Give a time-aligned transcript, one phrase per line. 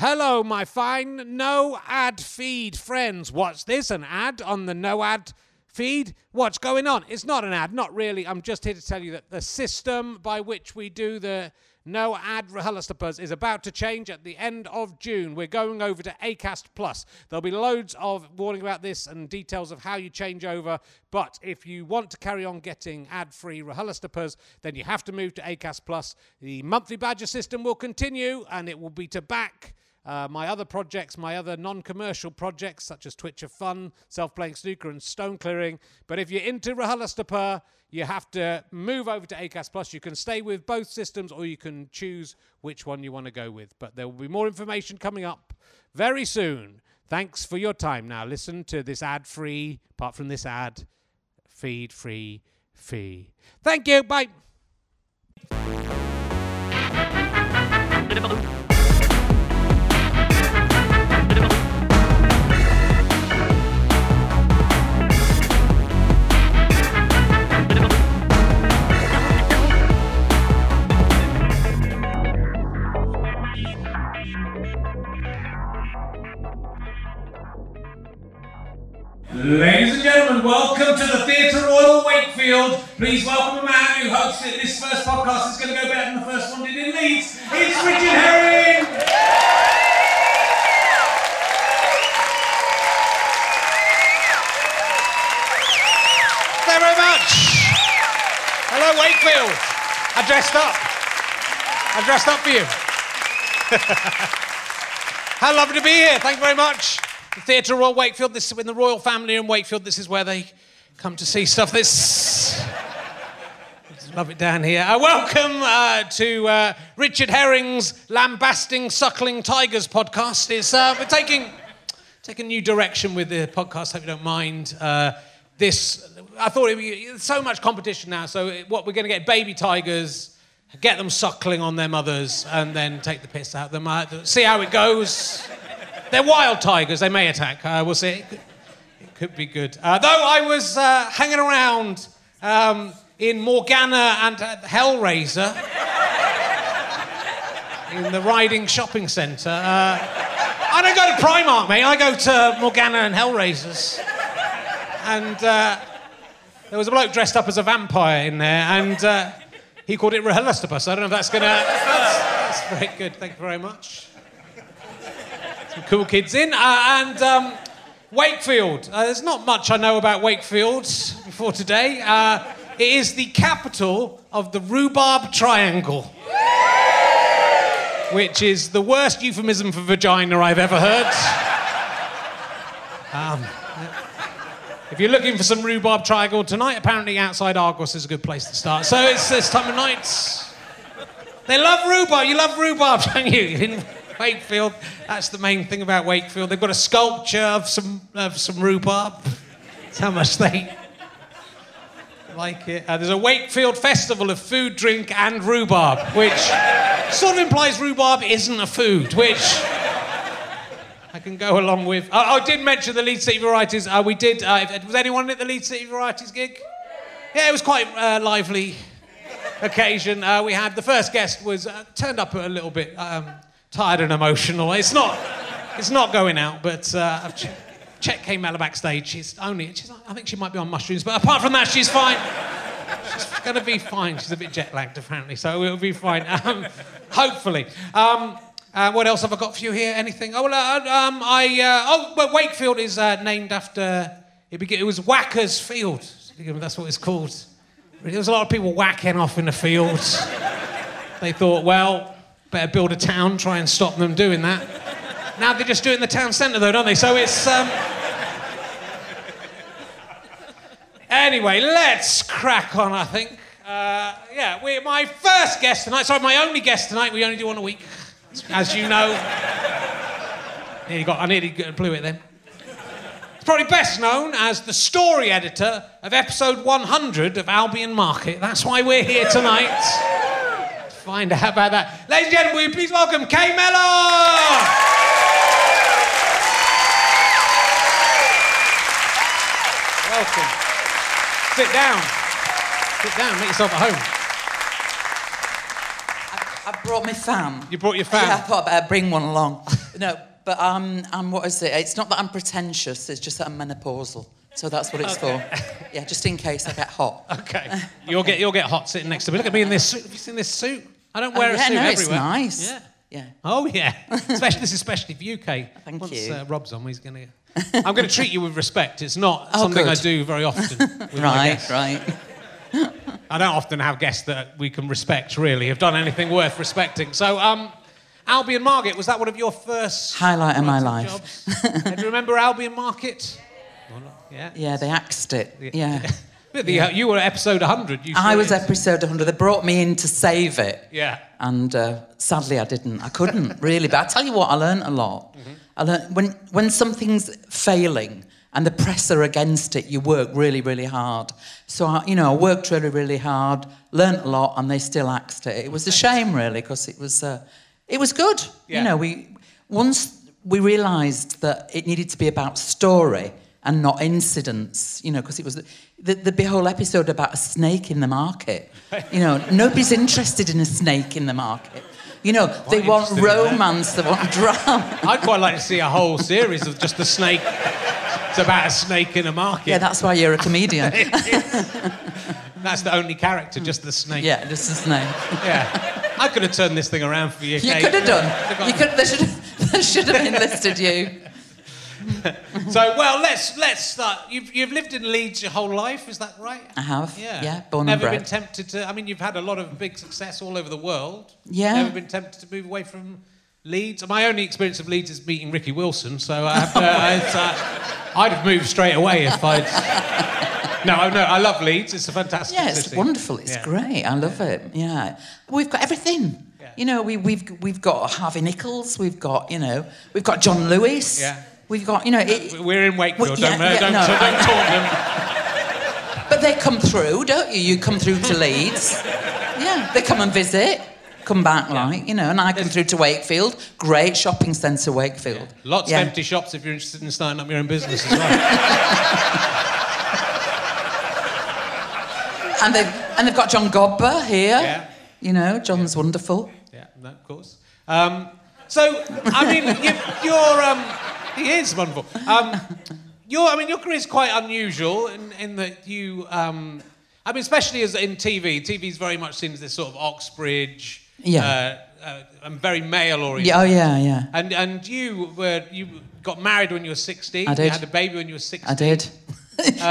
[0.00, 3.32] Hello, my fine no ad feed friends.
[3.32, 3.90] What's this?
[3.90, 5.32] An ad on the no ad
[5.66, 6.14] feed?
[6.30, 7.04] What's going on?
[7.08, 8.24] It's not an ad, not really.
[8.24, 11.50] I'm just here to tell you that the system by which we do the
[11.84, 15.34] no ad RHLSTPs is about to change at the end of June.
[15.34, 17.04] We're going over to Acast Plus.
[17.28, 20.78] There'll be loads of warning about this and details of how you change over.
[21.10, 25.12] But if you want to carry on getting ad free RHLSTPs, then you have to
[25.12, 26.14] move to Acast Plus.
[26.40, 29.74] The monthly badger system will continue and it will be to back.
[30.06, 34.34] Uh, my other projects, my other non commercial projects, such as Twitch of Fun, Self
[34.34, 35.78] Playing Snooker, and Stone Clearing.
[36.06, 39.92] But if you're into RHLSTP, you have to move over to Acast Plus.
[39.92, 43.32] You can stay with both systems or you can choose which one you want to
[43.32, 43.78] go with.
[43.78, 45.52] But there will be more information coming up
[45.94, 46.80] very soon.
[47.08, 48.06] Thanks for your time.
[48.06, 50.86] Now, listen to this ad free, apart from this ad,
[51.46, 52.42] feed free
[52.74, 53.30] fee.
[53.62, 54.02] Thank you.
[54.02, 54.28] Bye.
[79.38, 82.72] Ladies and gentlemen, welcome to the Theatre Royal Wakefield.
[82.96, 86.10] Please welcome a man who hopes that this first podcast is going to go better
[86.10, 87.38] than the first one did in Leeds.
[87.54, 88.82] It's Richard Herring!
[96.66, 97.30] Thank you very much.
[98.74, 99.54] Hello, Wakefield.
[100.18, 100.74] I dressed up.
[101.94, 102.66] I dressed up for you.
[105.38, 106.18] How lovely to be here.
[106.18, 106.98] Thank you very much.
[107.38, 108.34] The Theatre Royal Wakefield.
[108.34, 109.84] This is in the royal family in Wakefield.
[109.84, 110.50] This is where they
[110.96, 111.70] come to see stuff.
[111.70, 112.60] This.
[114.16, 114.82] Love it down here.
[114.82, 120.50] Uh, welcome uh, to uh, Richard Herring's Lambasting Suckling Tigers podcast.
[120.50, 121.44] It's, uh, we're taking,
[122.24, 123.92] taking a new direction with the podcast.
[123.92, 124.76] Hope you don't mind.
[124.80, 125.12] Uh,
[125.58, 128.26] this, I thought it'd so much competition now.
[128.26, 130.36] So it- what we're going to get baby tigers,
[130.80, 133.86] get them suckling on their mothers, and then take the piss out of them.
[133.86, 135.46] Uh, see how it goes.
[136.10, 137.00] They're wild tigers.
[137.00, 137.64] They may attack.
[137.64, 138.08] Uh, we'll see.
[138.08, 138.40] It could,
[139.00, 139.76] it could be good.
[139.82, 142.08] Uh, though I was uh, hanging around
[142.40, 145.54] um, in Morgana and uh, Hellraiser
[148.06, 149.50] in the Ridings Shopping Centre.
[149.50, 149.98] Uh,
[150.70, 151.84] I don't go to Primark, mate.
[151.84, 153.98] I go to Morgana and Hellraisers.
[155.04, 155.78] And uh,
[156.70, 159.32] there was a bloke dressed up as a vampire in there, and
[159.86, 160.88] he called it RHLSTP.
[160.88, 161.44] I don't know if that's gonna.
[161.44, 163.16] That's, that's very good.
[163.16, 164.07] Thank you very much
[165.86, 166.52] cool kids in.
[166.52, 167.52] Uh, and um,
[168.10, 168.88] Wakefield.
[168.92, 172.00] Uh, there's not much I know about Wakefield before today.
[172.04, 172.44] Uh,
[172.78, 176.02] it is the capital of the Rhubarb Triangle,
[178.12, 181.06] which is the worst euphemism for vagina I've ever heard.
[183.12, 183.44] Um,
[184.90, 188.46] if you're looking for some rhubarb triangle tonight, apparently outside Argos is a good place
[188.46, 188.86] to start.
[188.86, 190.06] So it's this time of night.
[191.46, 192.26] They love rhubarb.
[192.26, 193.82] You love rhubarb, don't you?
[194.18, 194.74] Wakefield,
[195.06, 196.50] that's the main thing about Wakefield.
[196.50, 199.14] They've got a sculpture of some of some rhubarb.
[199.84, 200.74] That's how much they
[202.36, 202.84] like it.
[202.88, 206.38] Uh, there's a Wakefield festival of food, drink, and rhubarb, which
[207.12, 209.40] sort of implies rhubarb isn't a food, which.
[211.14, 212.08] I can go along with.
[212.12, 213.88] I, did mention the Leeds City Varieties.
[213.88, 214.42] Uh, we did.
[214.42, 216.60] Uh, was anyone at the Leeds City Varieties gig?
[217.34, 218.76] Yeah, it was quite uh, lively
[219.62, 220.22] occasion.
[220.22, 223.26] Uh, we had the first guest was uh, turned up a little bit um,
[223.70, 224.72] tired and emotional.
[224.72, 225.18] It's not,
[225.76, 227.54] it's not going out, but uh, I've che-
[228.00, 229.08] Chet came out backstage.
[229.08, 231.88] She's only, she's, I think she might be on mushrooms, but apart from that, she's
[231.88, 232.16] fine.
[233.12, 234.18] She's gonna be fine.
[234.18, 236.24] She's a bit jet lagged apparently, so it'll be fine.
[236.44, 236.66] Um,
[237.10, 237.66] hopefully.
[237.94, 238.38] Um,
[238.72, 239.94] uh, what else have I got for you here?
[239.96, 240.34] Anything?
[240.34, 241.60] Oh, well, uh, um, I.
[241.60, 244.16] Uh, oh, well, Wakefield is uh, named after.
[244.50, 246.08] It, began, it was Whacker's Field.
[246.38, 247.34] That's what it's called.
[248.02, 250.24] There was a lot of people whacking off in the fields.
[251.20, 252.14] they thought, well,
[252.50, 254.66] better build a town, try and stop them doing that.
[255.38, 256.94] Now they just do it in the town centre, though, don't they?
[256.94, 257.46] So it's.
[257.46, 257.68] Um...
[261.10, 263.38] Anyway, let's crack on, I think.
[263.64, 267.46] Uh, yeah, we my first guest tonight, sorry, my only guest tonight, we only do
[267.46, 267.80] one a week,
[268.50, 269.08] as you know.
[270.88, 272.18] Nearly got, I nearly blew it then.
[273.34, 278.40] He's probably best known as the story editor of episode 100 of Albion Market.
[278.40, 280.37] That's why we're here tonight.
[281.08, 282.04] Find out about that.
[282.10, 283.78] Ladies and gentlemen, will you please welcome Kay Mellor!
[290.12, 290.50] Welcome.
[291.56, 291.96] Sit down.
[293.00, 293.96] Sit down, make yourself at home.
[296.66, 297.66] I brought my fan.
[297.70, 298.28] You brought your fan.
[298.28, 299.66] Yeah, I thought I'd better bring one along.
[299.98, 300.14] No,
[300.44, 301.72] but um, I'm, what is it?
[301.72, 304.26] It's not that I'm pretentious, it's just that I'm menopausal.
[304.54, 305.42] So that's what it's for.
[305.90, 307.24] Yeah, just in case I get hot.
[307.40, 307.80] Okay.
[308.06, 309.38] You'll get you'll get hot sitting next to me.
[309.38, 310.02] Look at me in this suit.
[310.02, 310.84] Have you seen this suit?
[311.18, 311.92] I don't wear Oh, a suit no, everywhere.
[311.92, 312.70] it's nice.
[312.70, 312.80] Yeah.
[313.10, 313.24] Yeah.
[313.42, 313.92] Oh yeah.
[314.10, 315.66] Especially this is especially for UK.
[315.84, 316.32] Thank Once, you.
[316.32, 317.26] Uh, Rob's on, he's gonna.
[317.74, 319.02] I'm going to treat you with respect.
[319.02, 321.08] It's not Oh, something I do very often.
[321.14, 322.00] Right, right.
[323.30, 325.36] I don't often have guests that we can respect.
[325.38, 327.12] Really, have done anything worth respecting.
[327.14, 327.72] So, um,
[328.26, 331.44] Albion Market was that one of your first Highlight of my life.
[331.84, 333.40] Do you remember Albion Market?
[334.30, 334.50] Yeah.
[334.54, 335.56] Yeah, they axed it.
[335.72, 336.06] Yeah.
[336.52, 338.06] The, uh, you were episode 100.
[338.06, 338.62] You I was it.
[338.62, 339.24] episode 100.
[339.24, 340.88] They brought me in to save it.
[340.90, 341.18] Yeah.
[341.40, 343.00] And uh, sadly, I didn't.
[343.00, 343.88] I couldn't really.
[343.88, 345.36] But I tell you what, I learned a lot.
[345.76, 350.60] I learned when when something's failing and the press are against it, you work really,
[350.60, 351.30] really hard.
[351.66, 355.08] So I, you know, I worked really, really hard, learnt a lot, and they still
[355.08, 355.64] axed it.
[355.64, 357.44] It was a shame, really, because it was uh,
[357.86, 358.42] it was good.
[358.66, 358.78] Yeah.
[358.78, 359.28] You know, we
[359.68, 365.00] once we realised that it needed to be about story and not incidents.
[365.04, 365.62] You know, because it was
[366.00, 368.70] the, the, the whole episode about a snake in the market.
[369.12, 371.82] You know, nobody's interested in a snake in the market.
[372.22, 373.50] You know, they want interested in that.
[373.52, 374.98] romance, they want drama.
[375.04, 377.40] I'd quite like to see a whole series of just the snake.
[377.44, 379.68] It's about a snake in a market.
[379.68, 380.92] Yeah, that's why you're a comedian.
[382.60, 384.24] That's the only character, just the snake.
[384.24, 385.08] yeah, just the snake.
[385.44, 386.14] Yeah.
[386.18, 387.54] I could have turned this thing around for you.
[387.54, 387.84] You Kate.
[387.84, 388.66] could have done.
[388.66, 388.90] You could.
[388.96, 389.28] They should.
[389.72, 391.20] They should have enlisted you.
[392.70, 394.18] So, well, let's let's start.
[394.30, 396.60] You've you've lived in Leeds your whole life, is that right?
[396.76, 397.16] I have.
[397.18, 397.42] Yeah.
[397.42, 398.86] Yeah, born Never and been tempted to.
[398.88, 401.32] I mean, you've had a lot of big success all over the world.
[401.44, 401.74] Yeah.
[401.74, 403.22] Never been tempted to move away from
[403.64, 404.06] Leeds.
[404.08, 406.18] My only experience of Leeds is meeting Ricky Wilson.
[406.18, 406.80] So I have, uh,
[407.38, 409.66] uh, I'd have moved straight away if I'd.
[410.84, 411.92] No, no, I love Leeds.
[411.92, 412.96] It's a fantastic Yeah, it's city.
[412.96, 413.38] wonderful.
[413.38, 413.64] It's Yeah.
[413.64, 414.04] great.
[414.04, 414.62] I love it.
[414.74, 415.18] Yeah,
[415.50, 416.46] we've got everything.
[416.60, 416.70] Yeah.
[416.76, 418.96] You know, we, we've we've got Harvey Nichols.
[418.96, 419.84] We've got you know,
[420.14, 421.20] we've got John Lewis.
[421.20, 421.42] Yeah.
[421.68, 423.28] We've got you know, it, We're in Wakefield.
[423.30, 426.26] Well, yeah, don't yeah, don't, no, don't taunt them.
[426.30, 427.60] but they come through, don't you?
[427.60, 429.00] You come through to Leeds.
[429.04, 430.80] Yeah, they come and visit.
[431.24, 433.54] Come back, like you know, and I come through to Wakefield.
[433.76, 435.46] Great shopping centre, Wakefield.
[435.62, 436.00] Lots Yeah.
[436.00, 439.54] of empty shops if you're interested in starting up your own business as well.
[442.60, 442.86] And they've
[443.16, 444.58] and they've got John Godber here.
[444.60, 444.90] Yeah.
[445.20, 446.50] You know, John's wonderful.
[446.72, 447.56] Yeah, no, of course.
[447.86, 448.28] Um,
[448.68, 449.92] so, I mean, you,
[450.22, 450.84] you're, um,
[451.38, 452.04] he is wonderful.
[452.28, 452.60] Um,
[453.28, 456.82] your, I mean, your career is quite unusual in, in that you, um,
[457.26, 458.60] I mean, especially as in TV.
[458.62, 461.78] TV is very much seen as this sort of Oxbridge, Yeah.
[462.02, 463.46] uh, uh, and very male oriented.
[463.48, 464.22] Yeah, oh yeah, yeah.
[464.32, 465.88] And and you were you
[466.22, 467.46] got married when you were 16.
[467.48, 467.72] I You did.
[467.72, 468.70] had a baby when you were 16.
[468.70, 469.08] I did.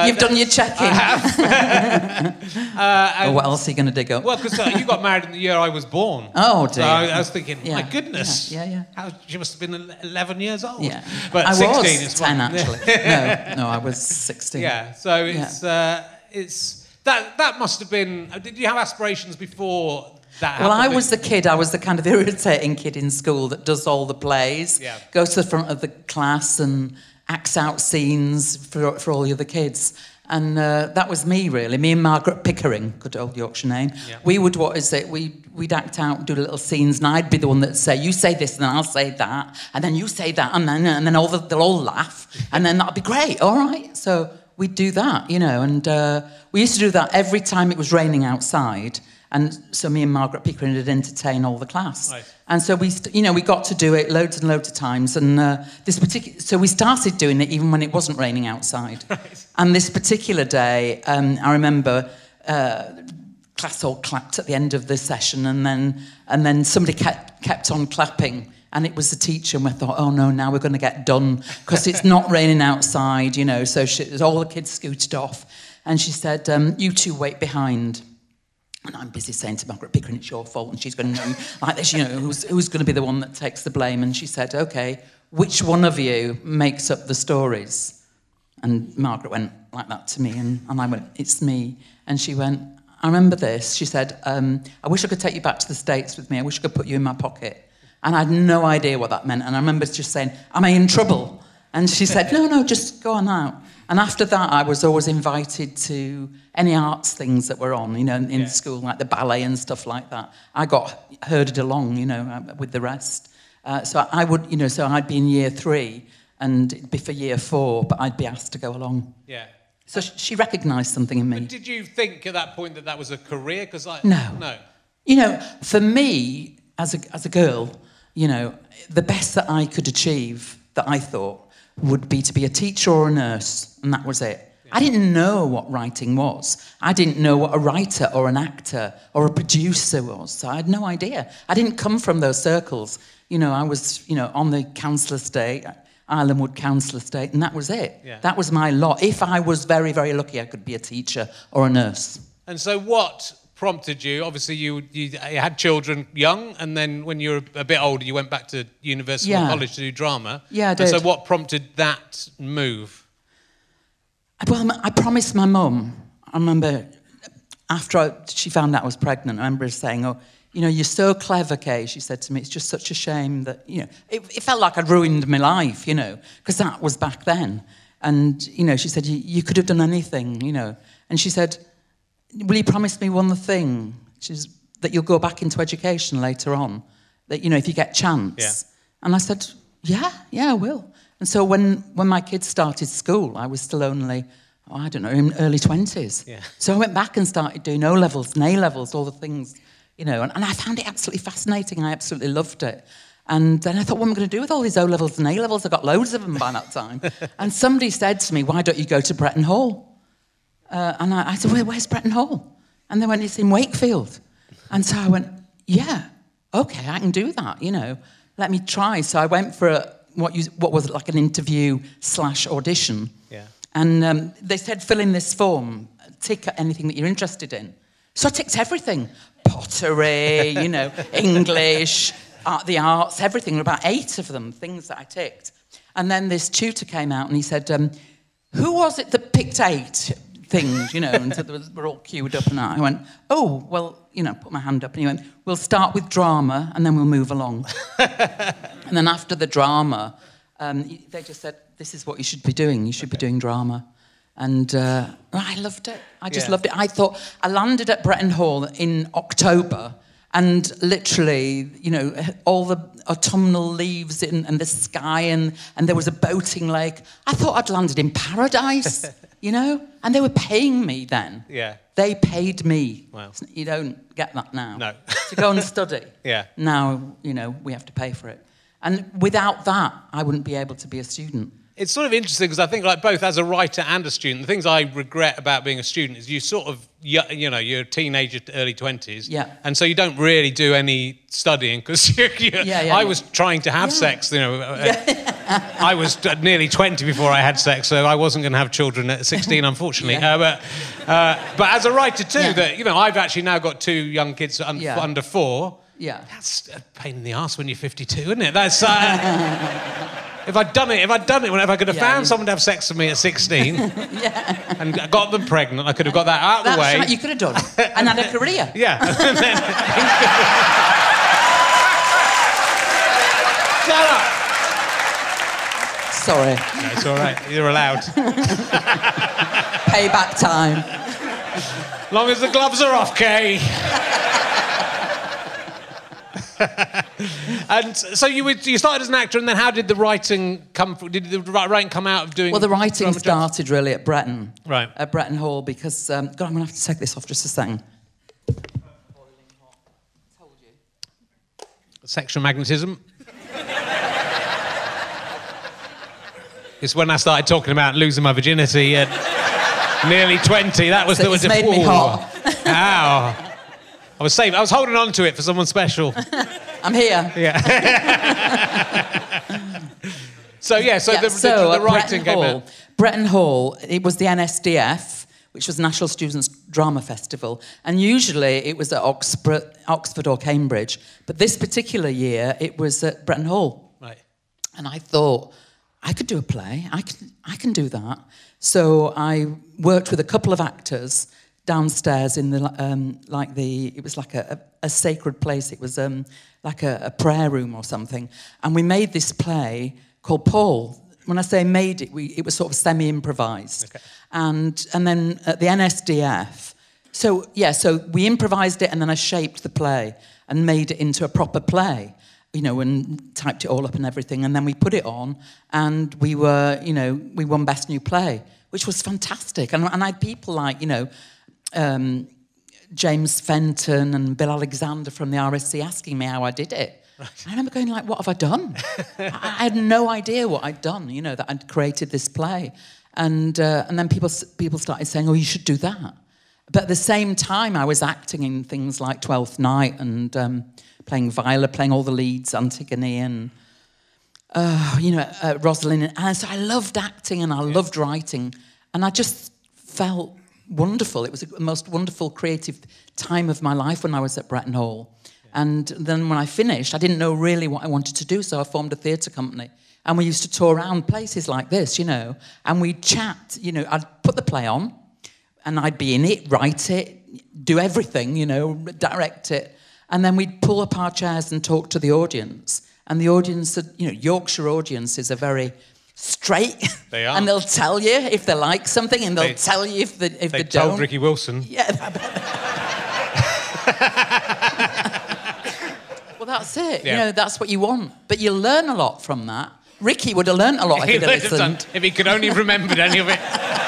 [0.06, 0.88] You've done your checking.
[2.78, 4.24] oh, what else are you going to dig up?
[4.24, 6.30] Well, because uh, you got married in the year I was born.
[6.36, 6.86] Oh, So dear.
[6.86, 8.52] I, I was thinking, my goodness.
[8.52, 8.84] yeah, yeah, yeah.
[8.96, 10.84] How, she must have been 11 years old.
[10.84, 11.04] Yeah.
[11.34, 12.42] But I 16 was is 10 fine.
[12.56, 12.80] actually.
[13.58, 14.62] no, no, I was 16.
[14.62, 18.30] Yeah, so it's, uh, it's that, that must have been.
[18.34, 21.80] uh, Did you have aspirations before that Well, I was the kid, I was the
[21.80, 24.98] kind of irritating kid in school that does all the plays, Yeah.
[25.12, 26.96] goes to the front of the class and
[27.30, 29.94] acts out scenes for, for all the other kids.
[30.30, 31.78] And uh, that was me, really.
[31.78, 33.92] Me and Margaret Pickering, good old Yorkshire name.
[34.10, 34.18] Yeah.
[34.26, 35.08] We would, what is it?
[35.08, 38.12] We, we'd act out, do little scenes, and I'd be the one that'd say, You
[38.12, 41.08] say this, and then I'll say that, and then you say that, and then, and
[41.08, 43.96] then all the, they'll all laugh, and then that'll be great, all right?
[43.96, 47.72] So we'd do that, you know, and uh, we used to do that every time
[47.72, 49.00] it was raining outside.
[49.32, 52.12] And so me and Margaret Pickering would entertain all the class.
[52.12, 52.34] Right.
[52.48, 55.18] And so we, you know, we got to do it loads and loads of times.
[55.18, 59.04] And uh, this particular, so we started doing it even when it wasn't raining outside.
[59.60, 62.12] And this particular day, um, I remember
[62.48, 62.92] uh,
[63.58, 67.42] class all clapped at the end of the session, and then and then somebody kept
[67.42, 68.54] kept on clapping.
[68.74, 71.06] And it was the teacher, and we thought, oh no, now we're going to get
[71.06, 73.64] done because it's not raining outside, you know.
[73.64, 75.46] So she, all the kids scooted off,
[75.86, 78.04] and she said, um, "You two wait behind."
[78.88, 80.72] And I'm busy saying to Margaret Pickering, it's your fault.
[80.72, 83.20] And she's going, no, like this, you know, who's, who's going to be the one
[83.20, 84.02] that takes the blame?
[84.02, 88.06] And she said, okay, which one of you makes up the stories?
[88.64, 90.38] And Margaret went like that to me.
[90.38, 91.78] And, and I went, it's me.
[92.08, 92.62] And she went,
[93.04, 93.76] I remember this.
[93.76, 96.40] She said, um, I wish I could take you back to the States with me.
[96.40, 97.70] I wish I could put you in my pocket.
[98.04, 99.44] And I had no idea what that meant.
[99.44, 101.44] And I remember just saying, am I in trouble?
[101.74, 103.56] And she said, no, no, just go on out.
[103.90, 108.04] And after that, I was always invited to any arts things that were on, you
[108.04, 108.48] know, in Yeah.
[108.48, 110.34] school, like the ballet and stuff like that.
[110.54, 113.30] I got herded along, you know, uh, with the rest.
[113.64, 116.06] Uh, so I would, you know, so I'd be in year three
[116.40, 119.14] and it'd be for year four, but I'd be asked to go along.
[119.26, 119.46] Yeah.
[119.86, 121.40] So she recognised something in me.
[121.42, 123.66] Did you think at that point that that was a career?
[123.66, 124.32] Because I No.
[124.38, 124.58] no.
[125.06, 127.72] You know, for me, as a, as a girl,
[128.14, 128.54] you know,
[128.90, 131.47] the best that I could achieve that I thought
[131.82, 134.44] would be to be a teacher or a nurse, and that was it.
[134.72, 136.58] I didn't know what writing was.
[136.82, 140.32] I didn't know what a writer or an actor or a producer was.
[140.32, 141.32] So I had no idea.
[141.48, 143.00] I didn't come from those circles.
[143.30, 145.66] You know, I was, you know, on the council estate,
[146.10, 148.00] Islandwood Council Estate, and that was it.
[148.04, 148.20] Yeah.
[148.20, 149.04] That was my lot.
[149.04, 152.20] If I was very, very lucky, I could be a teacher or a nurse.
[152.46, 154.24] And so, what prompted you?
[154.24, 158.14] Obviously, you, you had children young, and then when you were a bit older, you
[158.14, 159.48] went back to university Yeah.
[159.48, 160.44] college to do drama.
[160.50, 163.06] Yeah, I And so, what prompted that move?
[164.48, 165.96] Well, I promised my mum.
[166.32, 166.88] I remember
[167.70, 170.18] after I, she found out I was pregnant, I remember her saying, "Oh,
[170.54, 173.44] you know, you're so clever, Kay." She said to me, "It's just such a shame
[173.46, 176.82] that you know." It, it felt like I'd ruined my life, you know, because that
[176.82, 177.64] was back then.
[178.02, 180.78] And you know, she said, "You could have done anything," you know.
[181.10, 181.58] And she said,
[182.34, 184.48] "Will you promise me one thing?" which is
[184.82, 186.84] that you'll go back into education later on.
[187.28, 188.36] That you know, if you get chance.
[188.38, 188.74] Yeah.
[189.04, 189.46] And I said,
[189.84, 190.86] yeah, yeah, I will.
[191.20, 194.24] And so when, when my kids started school, I was still only,
[194.70, 196.28] oh, I don't know, in early 20s.
[196.28, 196.40] Yeah.
[196.58, 199.56] So I went back and started doing O levels and A levels, all the things,
[199.98, 201.84] you know, and, and I found it absolutely fascinating.
[201.84, 202.86] I absolutely loved it.
[203.30, 205.18] And then I thought, what am I going to do with all these O levels
[205.18, 205.66] and A levels?
[205.66, 207.02] I've got loads of them by that time.
[207.40, 209.87] and somebody said to me, why don't you go to Bretton Hall?
[210.70, 212.58] Uh, and I, I said, Where, where's Bretton Hall?
[212.90, 214.20] And they went, it's in Wakefield.
[214.72, 215.28] And so I went,
[215.66, 216.10] yeah,
[216.54, 217.98] okay, I can do that, you know.
[218.38, 219.02] Let me try.
[219.02, 223.10] So I went for a, what, you, what was like an interview slash audition.
[223.30, 223.48] Yeah.
[223.74, 225.90] And um, they said, fill in this form,
[226.22, 227.74] tick anything that you're interested in.
[228.14, 229.10] So I ticked everything
[229.44, 232.14] pottery, you know, English,
[232.46, 235.52] art, the arts, everything, about eight of them, things that I ticked.
[235.96, 237.92] And then this tutor came out and he said, um,
[238.54, 240.14] Who was it that picked eight
[240.50, 241.12] things, you know?
[241.12, 244.52] And so was, we're all queued up, and I went, Oh, well, you know, put
[244.52, 244.92] my hand up.
[244.94, 247.66] And he went, We'll start with drama and then we'll move along.
[248.88, 250.18] And then after the drama,
[250.60, 252.86] um, they just said, "This is what you should be doing.
[252.86, 253.86] You should be doing drama."
[254.38, 256.00] And uh, I loved it.
[256.22, 256.52] I just Yeah.
[256.52, 256.72] loved it.
[256.74, 259.94] I thought I landed at Bretton Hall in October,
[260.34, 262.78] and literally, you know, all the
[263.10, 267.02] autumnal leaves in, and the sky, and, and there was a boating lake.
[267.26, 269.06] I thought I'd landed in paradise,
[269.42, 269.82] you know.
[270.04, 271.46] And they were paying me then.
[271.50, 271.78] Yeah.
[271.96, 273.08] They paid me.
[273.12, 273.32] Wow.
[273.50, 274.78] You don't get that now.
[274.78, 274.94] No.
[275.30, 276.02] to go and study.
[276.24, 276.46] Yeah.
[276.58, 278.44] Now, you know, we have to pay for it.
[278.82, 281.54] And without that, I wouldn't be able to be a student.
[281.78, 284.42] It's sort of interesting because I think, like both as a writer and a student,
[284.42, 287.82] the things I regret about being a student is you sort of, you, know, you're
[287.82, 289.54] a teenager, early twenties, Yeah.
[289.64, 293.04] and so you don't really do any studying because Yeah, yeah, I yeah.
[293.04, 294.60] was trying to have sex, you know.
[295.80, 298.72] I was uh, nearly 20 before I had sex, so I wasn't going to have
[298.72, 300.16] children at 16, unfortunately.
[300.16, 300.62] Uh, but,
[301.08, 304.34] uh, but as a writer too, that you know, I've actually now got two young
[304.34, 305.78] kids un- under four.
[306.00, 306.24] Yeah.
[306.32, 308.54] That's a pain in the ass when you're 52, isn't it?
[308.56, 308.82] That's.
[308.82, 310.14] Uh,
[310.48, 312.22] If I'd done it, if I'd done it, when if I could have Yeah, found
[312.22, 313.76] you- someone to have sex with me at 16
[314.80, 316.94] and got them pregnant, I could have got that out of the way.
[316.94, 317.56] That's right, you could have done.
[317.96, 318.72] And had a career.
[318.74, 318.98] Yeah.
[319.14, 319.58] Then-
[323.86, 324.24] Shut up.
[326.14, 326.56] Sorry.
[326.56, 327.38] No, it's all right.
[327.50, 328.00] You're allowed.
[329.88, 330.84] Payback time.
[332.12, 333.60] long as the gloves are off, Kay.
[337.70, 340.68] and so you were, you started as an actor, and then how did the writing
[340.74, 340.96] come?
[340.96, 342.52] From, did the writing come out of doing?
[342.52, 344.54] Well, the writing started really at Bretton.
[344.66, 344.90] Right.
[344.96, 347.46] At Bretton Hall because, um, God, I'm going to have to take this off just
[347.46, 347.84] a second.
[352.04, 353.04] Sexual magnetism.
[356.82, 359.10] it's when I started talking about losing my virginity at
[360.08, 360.90] nearly 20.
[360.90, 362.34] That was So the it's made me hot.
[362.66, 363.47] Ow.
[364.20, 364.56] I was saving.
[364.56, 366.14] I was holding on to it for someone special.
[366.84, 367.32] I'm here.
[367.36, 367.60] Yeah.
[370.60, 370.98] so yeah.
[370.98, 372.72] So Yeah, the, so the, uh, at the writing Bretton came Hall, out.
[372.98, 378.76] Bretton Hall, it was the NSDF, which was National Students Drama Festival, and usually it
[378.76, 383.94] was at Oxford, Oxford or Cambridge, but this particular year it was at Bretton Hall.
[384.02, 384.18] Right.
[384.78, 385.54] And I thought,
[386.02, 386.88] I could do a play.
[386.92, 388.20] I can, I can do that.
[388.60, 389.46] So I
[389.78, 391.28] worked with a couple of actors
[391.68, 395.72] downstairs in the um, like the it was like a, a, a sacred place.
[395.72, 396.26] It was um,
[396.64, 398.30] like a, a prayer room or something.
[398.64, 399.94] And we made this play
[400.24, 401.00] called Paul.
[401.26, 403.96] When I say made it, we, it was sort of semi-improvised.
[404.32, 406.74] And and then at the NSDF.
[407.12, 410.16] So yeah, so we improvised it and then I shaped the play
[410.48, 412.16] and made it into a proper play
[412.54, 414.44] you know, and typed it all up and everything.
[414.44, 415.38] And then we put it on,
[415.72, 419.74] and we were, you know, we won Best New Play, which was fantastic.
[419.74, 421.08] And, and I had people like, you know,
[421.74, 422.28] um,
[422.94, 427.04] James Fenton and Bill Alexander from the RSC asking me how I did it.
[427.20, 428.76] I remember going like, "What have I done?"
[429.20, 431.10] I, I had no idea what I'd done.
[431.10, 432.72] You know that I'd created this play,
[433.16, 436.14] and uh, and then people people started saying, "Oh, you should do that."
[436.72, 440.66] But at the same time, I was acting in things like Twelfth Night and um,
[441.06, 443.50] playing Viola, playing all the leads, Antigone and
[444.54, 448.54] uh, you know uh, Rosalind, and so I loved acting and I loved writing,
[448.94, 450.37] and I just felt
[450.70, 451.26] wonderful.
[451.26, 452.80] It was the most wonderful creative
[453.16, 455.14] time of my life when I was at Bretton Hall.
[455.54, 458.60] And then when I finished, I didn't know really what I wanted to do, so
[458.60, 459.70] I formed a theatre company.
[460.06, 463.72] And we used to tour around places like this, you know, and we'd chat, you
[463.72, 464.94] know, I'd put the play on,
[465.66, 469.76] and I'd be in it, write it, do everything, you know, direct it.
[470.10, 472.90] And then we'd pull up our chairs and talk to the audience.
[473.08, 475.74] And the audience, you know, Yorkshire audiences are very
[476.20, 476.76] straight.
[477.12, 477.38] They are.
[477.38, 480.28] and they'll tell you if they like something, and they'll They- tell you if they,
[480.28, 481.00] if They they, told don't.
[481.00, 481.64] Ricky Wilson.
[481.68, 481.88] Yeah.
[486.40, 487.06] well, that's it.
[487.06, 487.12] Yeah.
[487.12, 488.12] You know, that's what you want.
[488.28, 489.72] But you learn a lot from that.
[490.00, 491.88] Ricky would have learned a lot if He he'd have done- listened.
[491.94, 493.40] if he could only have remembered any of it.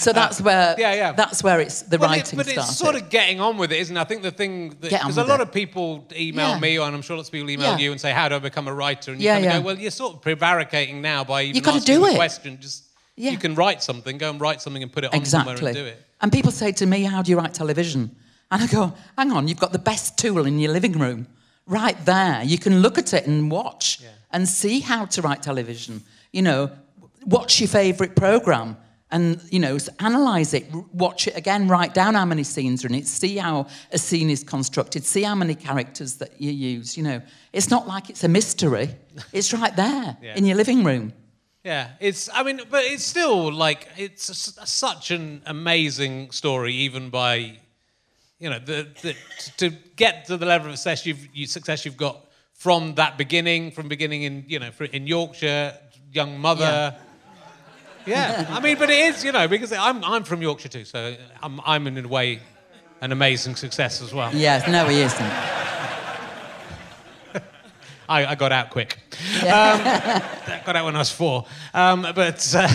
[0.00, 1.12] So that's where yeah, yeah.
[1.12, 2.68] that's where it's the Well, it- writing but started.
[2.70, 4.00] it's sort of getting on with it, isn't it?
[4.00, 5.44] I think the thing because a lot it.
[5.48, 6.58] of people email Yeah.
[6.58, 7.78] me, and I'm sure lots of people email Yeah.
[7.84, 9.58] you and say, "How do I become a writer?" And you Yeah, kind of yeah.
[9.58, 12.16] go, "Well, you're sort of prevaricating now by even You gotta asking do the it.
[12.16, 12.58] question.
[12.60, 12.84] Just
[13.16, 15.84] you can write something, go and write something and put it on somewhere and do
[15.84, 18.16] it." And people say to me, "How do you write television?"
[18.50, 21.26] And I go, "Hang on, you've got the best tool in your living room,
[21.66, 22.42] right there.
[22.42, 24.00] You can look at it and watch
[24.32, 26.02] and see how to write television.
[26.32, 26.70] You know,
[27.24, 28.76] what's your favourite program."
[29.12, 32.94] And you know, analyze it, watch it again, write down how many scenes are in
[32.94, 36.96] it, see how a scene is constructed, see how many characters that you use.
[36.96, 38.94] You know, it's not like it's a mystery;
[39.32, 40.36] it's right there Yeah.
[40.36, 41.12] in your living room.
[41.64, 42.28] Yeah, it's.
[42.32, 47.58] I mean, but it's still like it's s- such an amazing story, even by,
[48.38, 49.16] you know, the, the
[49.56, 53.72] to get to the level of success you've you, success you've got from that beginning,
[53.72, 55.76] from beginning in you know in Yorkshire,
[56.12, 56.94] young mother.
[56.96, 56.98] Yeah,
[58.50, 61.60] I mean, but it is you know because I'm I'm from Yorkshire too, so I'm
[61.64, 62.40] I'm in a way
[63.00, 64.34] an amazing success as well.
[64.34, 65.20] Yes, no, he isn't.
[68.08, 68.98] I, I got out quick.
[69.42, 71.46] Um, got out when I was four.
[71.72, 72.68] Um, but, uh,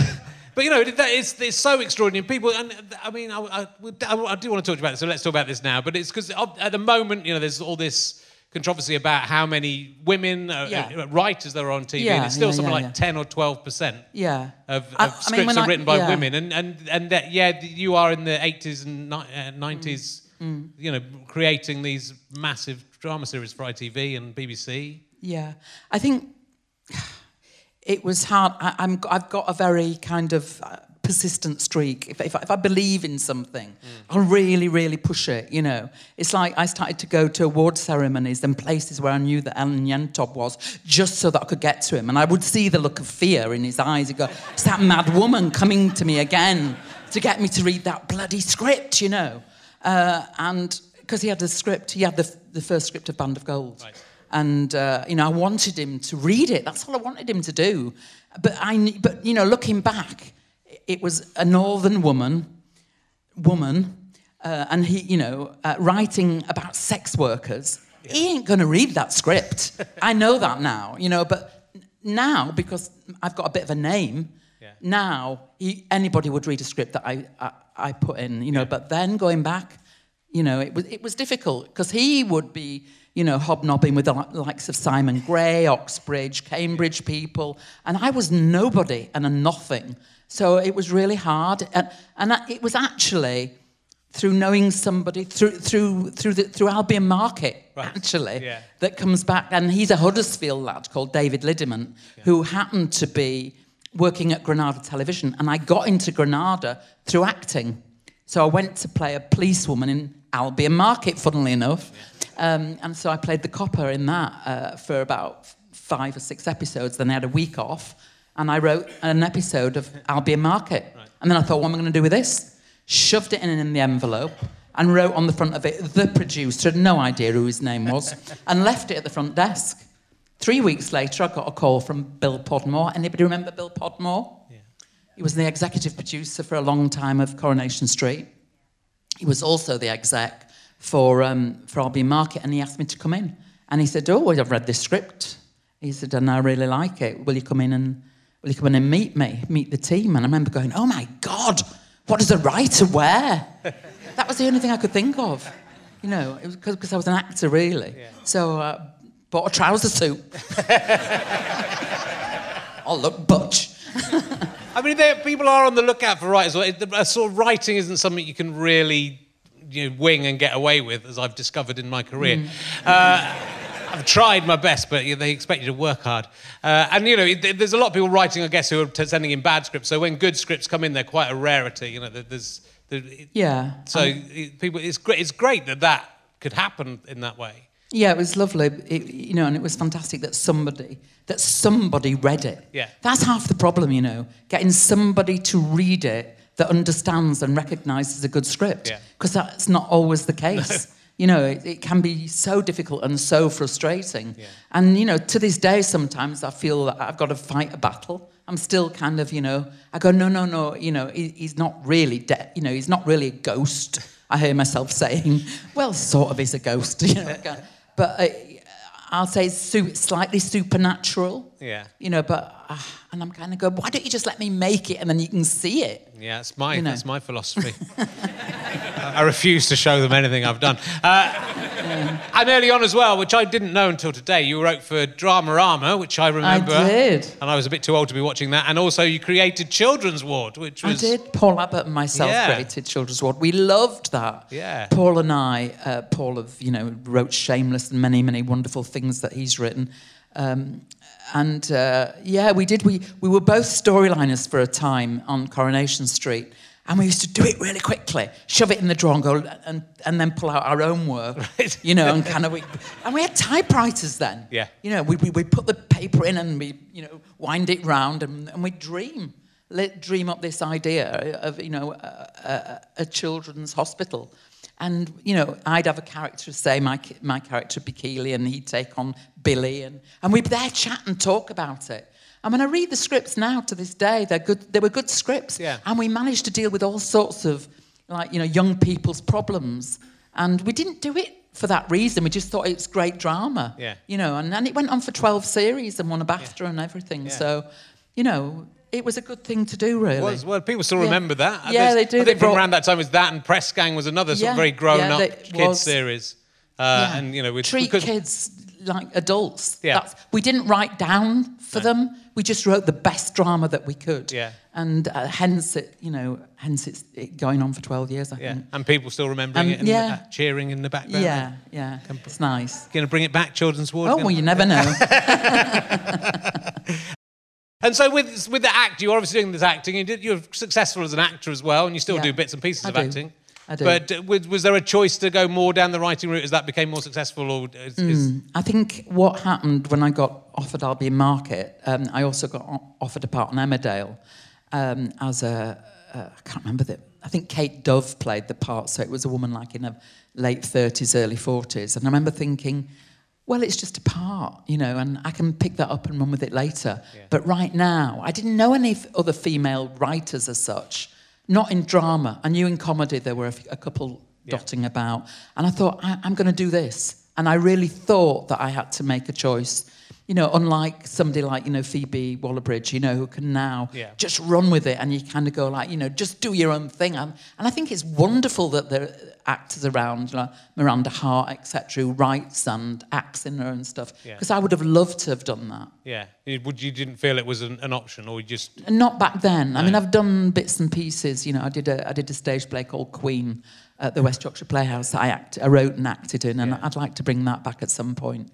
[0.54, 2.26] but you know, that is, it's so extraordinary.
[2.26, 3.66] People, and I mean, I, I,
[4.06, 5.80] I, I do want to talk about this, so let's talk about this now.
[5.80, 9.96] But it's because at the moment, you know, there's all this controversy about how many
[10.04, 11.02] women uh, Yeah.
[11.02, 12.94] uh, writers there are on TV, Yeah, and it's still yeah, something like.
[12.94, 14.50] 10 or 12 percent Yeah.
[14.68, 17.32] of, of I- I mean, scripts are I- written by women, and and and that,
[17.32, 19.24] yeah, you are in the 80s and uh,
[19.58, 25.00] 90s, Mm, you know, creating these massive drama series for ITV and BBC.
[25.22, 25.54] Yeah,
[25.90, 26.28] I think
[27.82, 28.52] it was hard.
[28.60, 32.08] I, I'm, I've got a very kind of uh, persistent streak.
[32.08, 33.68] If, if, I- if I believe in something,
[34.10, 35.52] I'll really, really push it.
[35.52, 39.18] You know, it's like I started to go to award ceremonies and places where I
[39.18, 42.24] knew that Alan Yentob was, just so that I could get to him, and I
[42.24, 44.08] would see the look of fear in his eyes.
[44.08, 46.76] He'd go, "It's that mad woman coming to me again
[47.12, 49.42] to get me to read that bloody script," you know,
[49.84, 53.36] uh, and because he had the script, he had the, the first script of Band
[53.36, 53.80] of Gold.
[53.84, 53.94] Right.
[54.32, 56.64] And uh, you know, I wanted him to read it.
[56.64, 57.92] That's all I wanted him to do.
[58.42, 60.32] But I, but you know, looking back,
[60.86, 62.46] it was a northern woman,
[63.36, 67.80] woman, uh, and he, you know, uh, writing about sex workers.
[68.08, 69.80] He ain't going to read that script.
[70.00, 70.96] I know that now.
[70.98, 71.70] You know, but
[72.04, 72.90] now because
[73.22, 74.28] I've got a bit of a name,
[74.62, 74.72] Yeah.
[74.80, 78.42] now he, anybody would read a script that I, I, I put in.
[78.42, 79.78] You know, but then going back,
[80.30, 84.04] you know, it was it was difficult because he would be, you know, hobnobbing with
[84.04, 89.96] the likes of Simon Gray, Oxbridge, Cambridge people, and I was nobody and a nothing.
[90.28, 93.52] So it was really hard, and and I- it was actually
[94.12, 97.86] through knowing somebody through through through the through Albion Market Right.
[97.96, 98.60] actually Yeah.
[98.80, 103.54] that comes back, and he's a Huddersfield lad called David Liddiment, who happened to be
[103.94, 107.82] working at Granada Television, and I got into Granada through acting.
[108.26, 111.92] So I went to play a policewoman in Albion Market, funnily enough,
[112.38, 116.46] um, and so I played the copper in that uh, for about five or six
[116.48, 116.96] episodes.
[116.96, 117.94] Then I had a week off,
[118.36, 121.78] and I wrote an episode of Albion Market, and then I thought, what am I
[121.78, 122.58] going to do with this?
[122.86, 124.32] Shoved it in in the envelope
[124.76, 127.86] and wrote on the front of it, the producer, had no idea who his name
[127.86, 128.14] was,
[128.46, 129.82] and left it at the front desk.
[130.38, 132.92] Three weeks later, I got a call from Bill Podmore.
[132.94, 134.38] Anybody remember Bill Podmore?
[134.50, 134.58] Yeah.
[135.16, 138.28] He was the executive producer for a long time of Coronation Street.
[139.18, 142.98] He was also the exec for, um, for Albion Market, and he asked me to
[142.98, 143.34] come in.
[143.70, 145.38] And he said, Oh, well, I've read this script.
[145.80, 147.24] He said, And I really like it.
[147.24, 148.02] Will you come in and
[148.46, 150.14] will you come in and meet me, meet the team?
[150.14, 151.60] And I remember going, Oh my God,
[152.06, 153.44] what does a writer wear?
[154.14, 155.52] that was the only thing I could think of.
[156.00, 157.92] You know, it was because I was an actor, really.
[157.98, 158.06] Yeah.
[158.22, 158.86] So uh,
[159.30, 160.22] bought a trouser suit.
[162.86, 163.70] oh, look, butch.
[164.76, 166.54] I mean, people are on the lookout for writers.
[166.54, 169.26] Uh, Sort of writing isn't something you can really
[169.68, 172.46] you know, wing and get away with, as I've discovered in my career.
[172.84, 173.55] Uh,
[173.96, 176.26] I've tried my best, but they expect you to work hard.
[176.62, 179.30] Uh, and you know, there's a lot of people writing, I guess, who are sending
[179.30, 179.88] in bad scripts.
[179.88, 181.90] So when good scripts come in, they're quite a rarity.
[181.90, 183.72] You know, there- there's there, Yeah.
[183.86, 185.18] so it, people, it's great.
[185.18, 186.08] It's great that that
[186.40, 187.68] could happen in that way.
[187.90, 188.66] Yeah, it was lovely.
[188.88, 192.68] It, you know, and it was fantastic that somebody that somebody read it.
[192.72, 192.88] Yeah.
[193.02, 198.22] That's half the problem, you know, getting somebody to read it that understands and recognises
[198.22, 198.88] a good script.
[198.90, 198.98] Yeah.
[199.18, 200.86] Because that's not always the case.
[201.16, 204.34] you know, it, it can be so difficult and so frustrating.
[204.38, 204.46] Yeah.
[204.72, 207.78] And you know, to this day, sometimes I feel that I've got to fight a
[207.78, 208.30] battle.
[208.48, 210.76] I'm still kind of, you know, I go, no, no, no.
[210.76, 212.52] You know, he, he's not really dead.
[212.54, 213.98] You know, he's not really a ghost.
[214.28, 215.42] I hear myself saying,
[215.74, 217.02] well, sort of is a ghost.
[217.06, 217.36] You know,
[217.96, 218.28] but uh,
[219.10, 221.52] I'll say su- slightly supernatural.
[221.60, 221.86] Yeah.
[221.98, 222.78] You know, but uh,
[223.12, 225.18] and I'm kind of going, why don't you just let me make it and then
[225.18, 226.05] you can see it?
[226.18, 226.90] Yeah, that's my You know.
[226.90, 227.74] that's my philosophy.
[227.98, 230.76] I I refuse to show them anything I've done.
[231.02, 231.32] Uh,
[232.34, 235.98] And early on as well, which I didn't know until today, you wrote for Dramarama,
[235.98, 236.72] which I remember.
[236.74, 237.26] I did.
[237.40, 238.66] And I was a bit too old to be watching that.
[238.68, 241.32] And also, you created Children's Ward, which I was did.
[241.32, 242.52] Paul Abbott and myself Yeah.
[242.52, 243.36] created Children's Ward.
[243.38, 244.46] We loved that.
[244.50, 244.86] Yeah.
[244.90, 249.20] Paul and I, uh, Paul of you know wrote Shameless and many many wonderful things
[249.22, 249.90] that he's written.
[250.34, 250.82] Um,
[251.34, 252.82] and uh, yeah, we did.
[252.84, 256.52] We we were both storyliners for a time on Coronation Street,
[256.86, 259.42] and we used to do it really quickly, shove it in the drawer, and go
[259.64, 261.78] and and then pull out our own work, Right.
[261.84, 262.62] you know, and kind of we
[263.04, 264.46] and we had typewriters then.
[264.50, 264.68] Yeah.
[264.82, 267.84] You know, we we we put the paper in and we you know wind it
[267.84, 269.32] round and and we dream.
[269.68, 274.32] Let dream up this idea of you know a, a, a children's hospital,
[274.78, 278.46] and you know I'd have a character say my my character would be Keely and
[278.46, 282.10] he'd take on Billy and and we'd there chat and talk about it.
[282.44, 284.72] And when I read the scripts now to this day, they're good.
[284.72, 285.78] They were good scripts, Yeah.
[285.84, 287.66] and we managed to deal with all sorts of
[288.08, 289.98] like you know young people's problems,
[290.34, 292.22] and we didn't do it for that reason.
[292.22, 293.94] We just thought it was great drama, Yeah.
[294.06, 296.78] you know, and, and it went on for twelve series and won a BAFTA and
[296.78, 297.24] everything.
[297.24, 297.32] Yeah.
[297.32, 297.64] So,
[298.14, 300.20] you know, it was a good thing to do, really.
[300.20, 301.04] was well, people still Yeah.
[301.04, 301.72] remember that.
[301.72, 302.16] Yeah, There's- they do.
[302.16, 304.34] I They think from brought- around that time was that, and Press Gang was another
[304.34, 305.80] sort Yeah, of very grown-up yeah, kids was.
[305.80, 306.34] series.
[306.78, 307.18] Uh, Yeah.
[307.18, 308.50] And you know, with, treat because kids
[308.84, 309.78] like adults.
[309.82, 310.00] Yeah.
[310.00, 312.10] That's, we didn't write down for them.
[312.36, 314.30] We just wrote the best drama that we could.
[314.30, 314.52] Yeah.
[314.74, 318.30] And uh, hence it, you know, hence it's it going on for twelve years.
[318.30, 318.66] I yeah, think.
[318.74, 320.18] and people still remembering Um, it and yeah.
[320.22, 321.24] uh, cheering in the background.
[321.24, 322.86] Yeah, yeah, it's nice.
[322.88, 324.10] Going to bring it back, Children's Ward.
[324.10, 324.84] Oh well, you never know.
[327.82, 329.96] And so with with the act, you're obviously doing this acting.
[329.96, 332.22] You did, you're successful as an actor as well, and you still Yeah.
[332.22, 333.00] do bits and pieces I of do.
[333.02, 333.32] acting.
[333.68, 333.84] I do.
[333.84, 336.50] But uh, was, was there a choice to go more down the writing route as
[336.52, 340.82] that became more successful, or is, is, I think what happened when I got offered
[340.84, 344.16] Albion Market, um, I also got offered a part on Emmerdale
[344.72, 345.82] um, as a,
[346.14, 349.24] uh, I can't remember the, I think Kate Dove played the part, so it was
[349.24, 349.96] a woman like in her
[350.36, 351.96] late 30s, early 40s.
[351.96, 352.88] And I remember thinking,
[353.46, 356.32] well, it's just a part, you know, and I can pick that up and run
[356.32, 357.00] with it later.
[357.30, 361.10] But right now, I didn't know any other female writers as such,
[361.46, 362.40] not in drama.
[362.42, 365.26] I knew in comedy there were a, couple dotting about.
[365.56, 367.24] And I thought, I, I'm going to do this.
[367.36, 369.90] And I really thought that I had to make a choice.
[370.28, 374.10] You know, unlike somebody like, you know, Phoebe Waller-Bridge, you know, who can now Yeah.
[374.16, 376.72] just run with it and you kind of go like, you know, just do your
[376.72, 377.14] own thing.
[377.14, 379.10] And, and I think it's wonderful that there are
[379.46, 384.12] actors around, like Miranda Hart, etc., who writes and acts in her and stuff.
[384.24, 384.34] Yeah.
[384.34, 385.88] Because I would have loved to have done that.
[386.02, 386.24] yeah?
[386.44, 389.42] You- Would you didn't feel it was an, an option, or you just not back
[389.42, 389.76] then.
[389.76, 391.46] I mean, I've done bits and pieces.
[391.46, 393.62] You know, I did a I did a stage play called Queen
[394.00, 396.78] at the West Yorkshire Playhouse that I act, I wrote and acted in, and Yeah.
[396.82, 398.50] I'd like to bring that back at some point.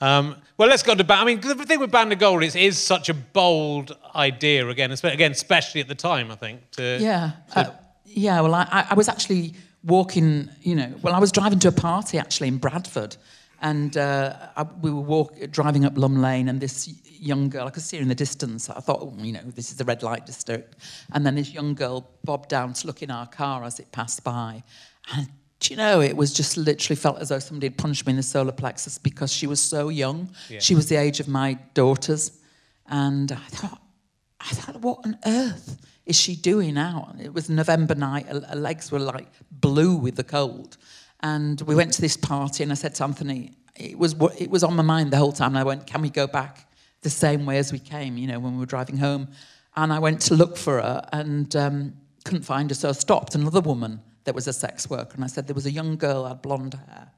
[0.00, 1.20] Um, well, let's go to Band.
[1.20, 4.92] I mean, the thing with Band of Gold is, is such a bold idea again,
[4.92, 6.30] again, especially at the time.
[6.30, 6.70] I think.
[6.72, 7.70] To, Yeah, uh,
[8.04, 8.40] yeah.
[8.40, 10.48] Well, I, I- I was actually walking.
[10.62, 13.16] You know, well, I was driving to a party actually in Bradford,
[13.60, 16.88] and uh, I, we were walk, driving up Lumb Lane, and this
[17.20, 18.70] young girl, I could see her in the distance.
[18.70, 20.76] I thought, oh, you know, this is the red light district,
[21.12, 24.22] and then this young girl bobbed down to look in our car as it passed
[24.22, 24.62] by,
[25.16, 25.28] and.
[25.60, 28.16] Do you know, it was just literally felt as though somebody had punched me in
[28.16, 30.30] the solar plexus because she was so young.
[30.48, 30.60] Yeah.
[30.60, 32.38] She was the age of my daughters.
[32.88, 33.80] And I thought,
[34.40, 37.16] I thought, what on earth is she doing out?
[37.20, 38.26] It was November night.
[38.26, 40.76] Her, her legs were like blue with the cold.
[41.20, 44.62] And we went to this party, and I said to Anthony, it was it was
[44.62, 45.48] on my mind the whole time.
[45.48, 46.70] And I went, can we go back
[47.02, 48.16] the same way as we came?
[48.16, 49.28] You know, when we were driving home.
[49.74, 51.94] And I went to look for her and um,
[52.24, 53.34] couldn't find her, so I stopped.
[53.34, 55.14] Another woman that was a sex worker.
[55.14, 57.08] And I said, there was a young girl, had blonde hair.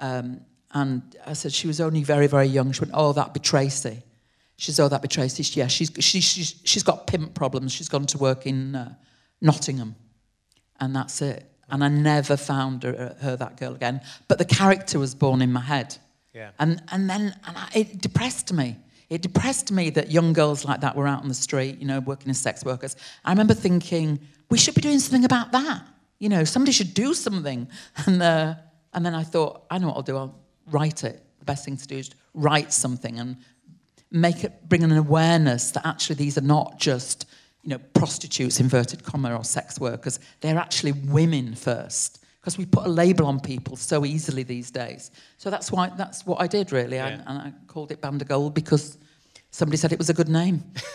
[0.00, 0.40] Um,
[0.72, 2.72] and I said, she was only very, very young.
[2.72, 4.02] She went, oh, that'd be Tracy.
[4.56, 5.44] She said, oh, that'd be Tracy.
[5.44, 7.70] She, yeah, she's, she, she's, she's got pimp problems.
[7.72, 8.92] She's gone to work in uh,
[9.40, 9.94] Nottingham.
[10.80, 11.48] And that's it.
[11.70, 14.00] And I never found her, her, that girl again.
[14.26, 15.96] But the character was born in my head.
[16.34, 16.50] Yeah.
[16.58, 18.78] And, and then and I, it depressed me.
[19.10, 22.00] It depressed me that young girls like that were out on the street, you know,
[22.00, 22.96] working as sex workers.
[23.24, 24.18] I remember thinking,
[24.50, 25.82] we should be doing something about that.
[26.18, 27.68] You know, somebody should do something.
[28.06, 28.54] And, uh,
[28.94, 30.16] and then I thought, I know what I'll do.
[30.16, 30.38] I'll
[30.70, 31.22] write it.
[31.38, 33.36] The best thing to do is write something and
[34.10, 37.26] make it, bring an awareness that actually these are not just,
[37.62, 40.20] you know, prostitutes, inverted comma, or sex workers.
[40.40, 42.24] They're actually women first.
[42.40, 45.10] Because we put a label on people so easily these days.
[45.36, 46.96] So that's why that's what I did really.
[46.96, 47.06] Yeah.
[47.06, 48.96] I, and I called it Band of Gold because
[49.50, 50.62] somebody said it was a good name.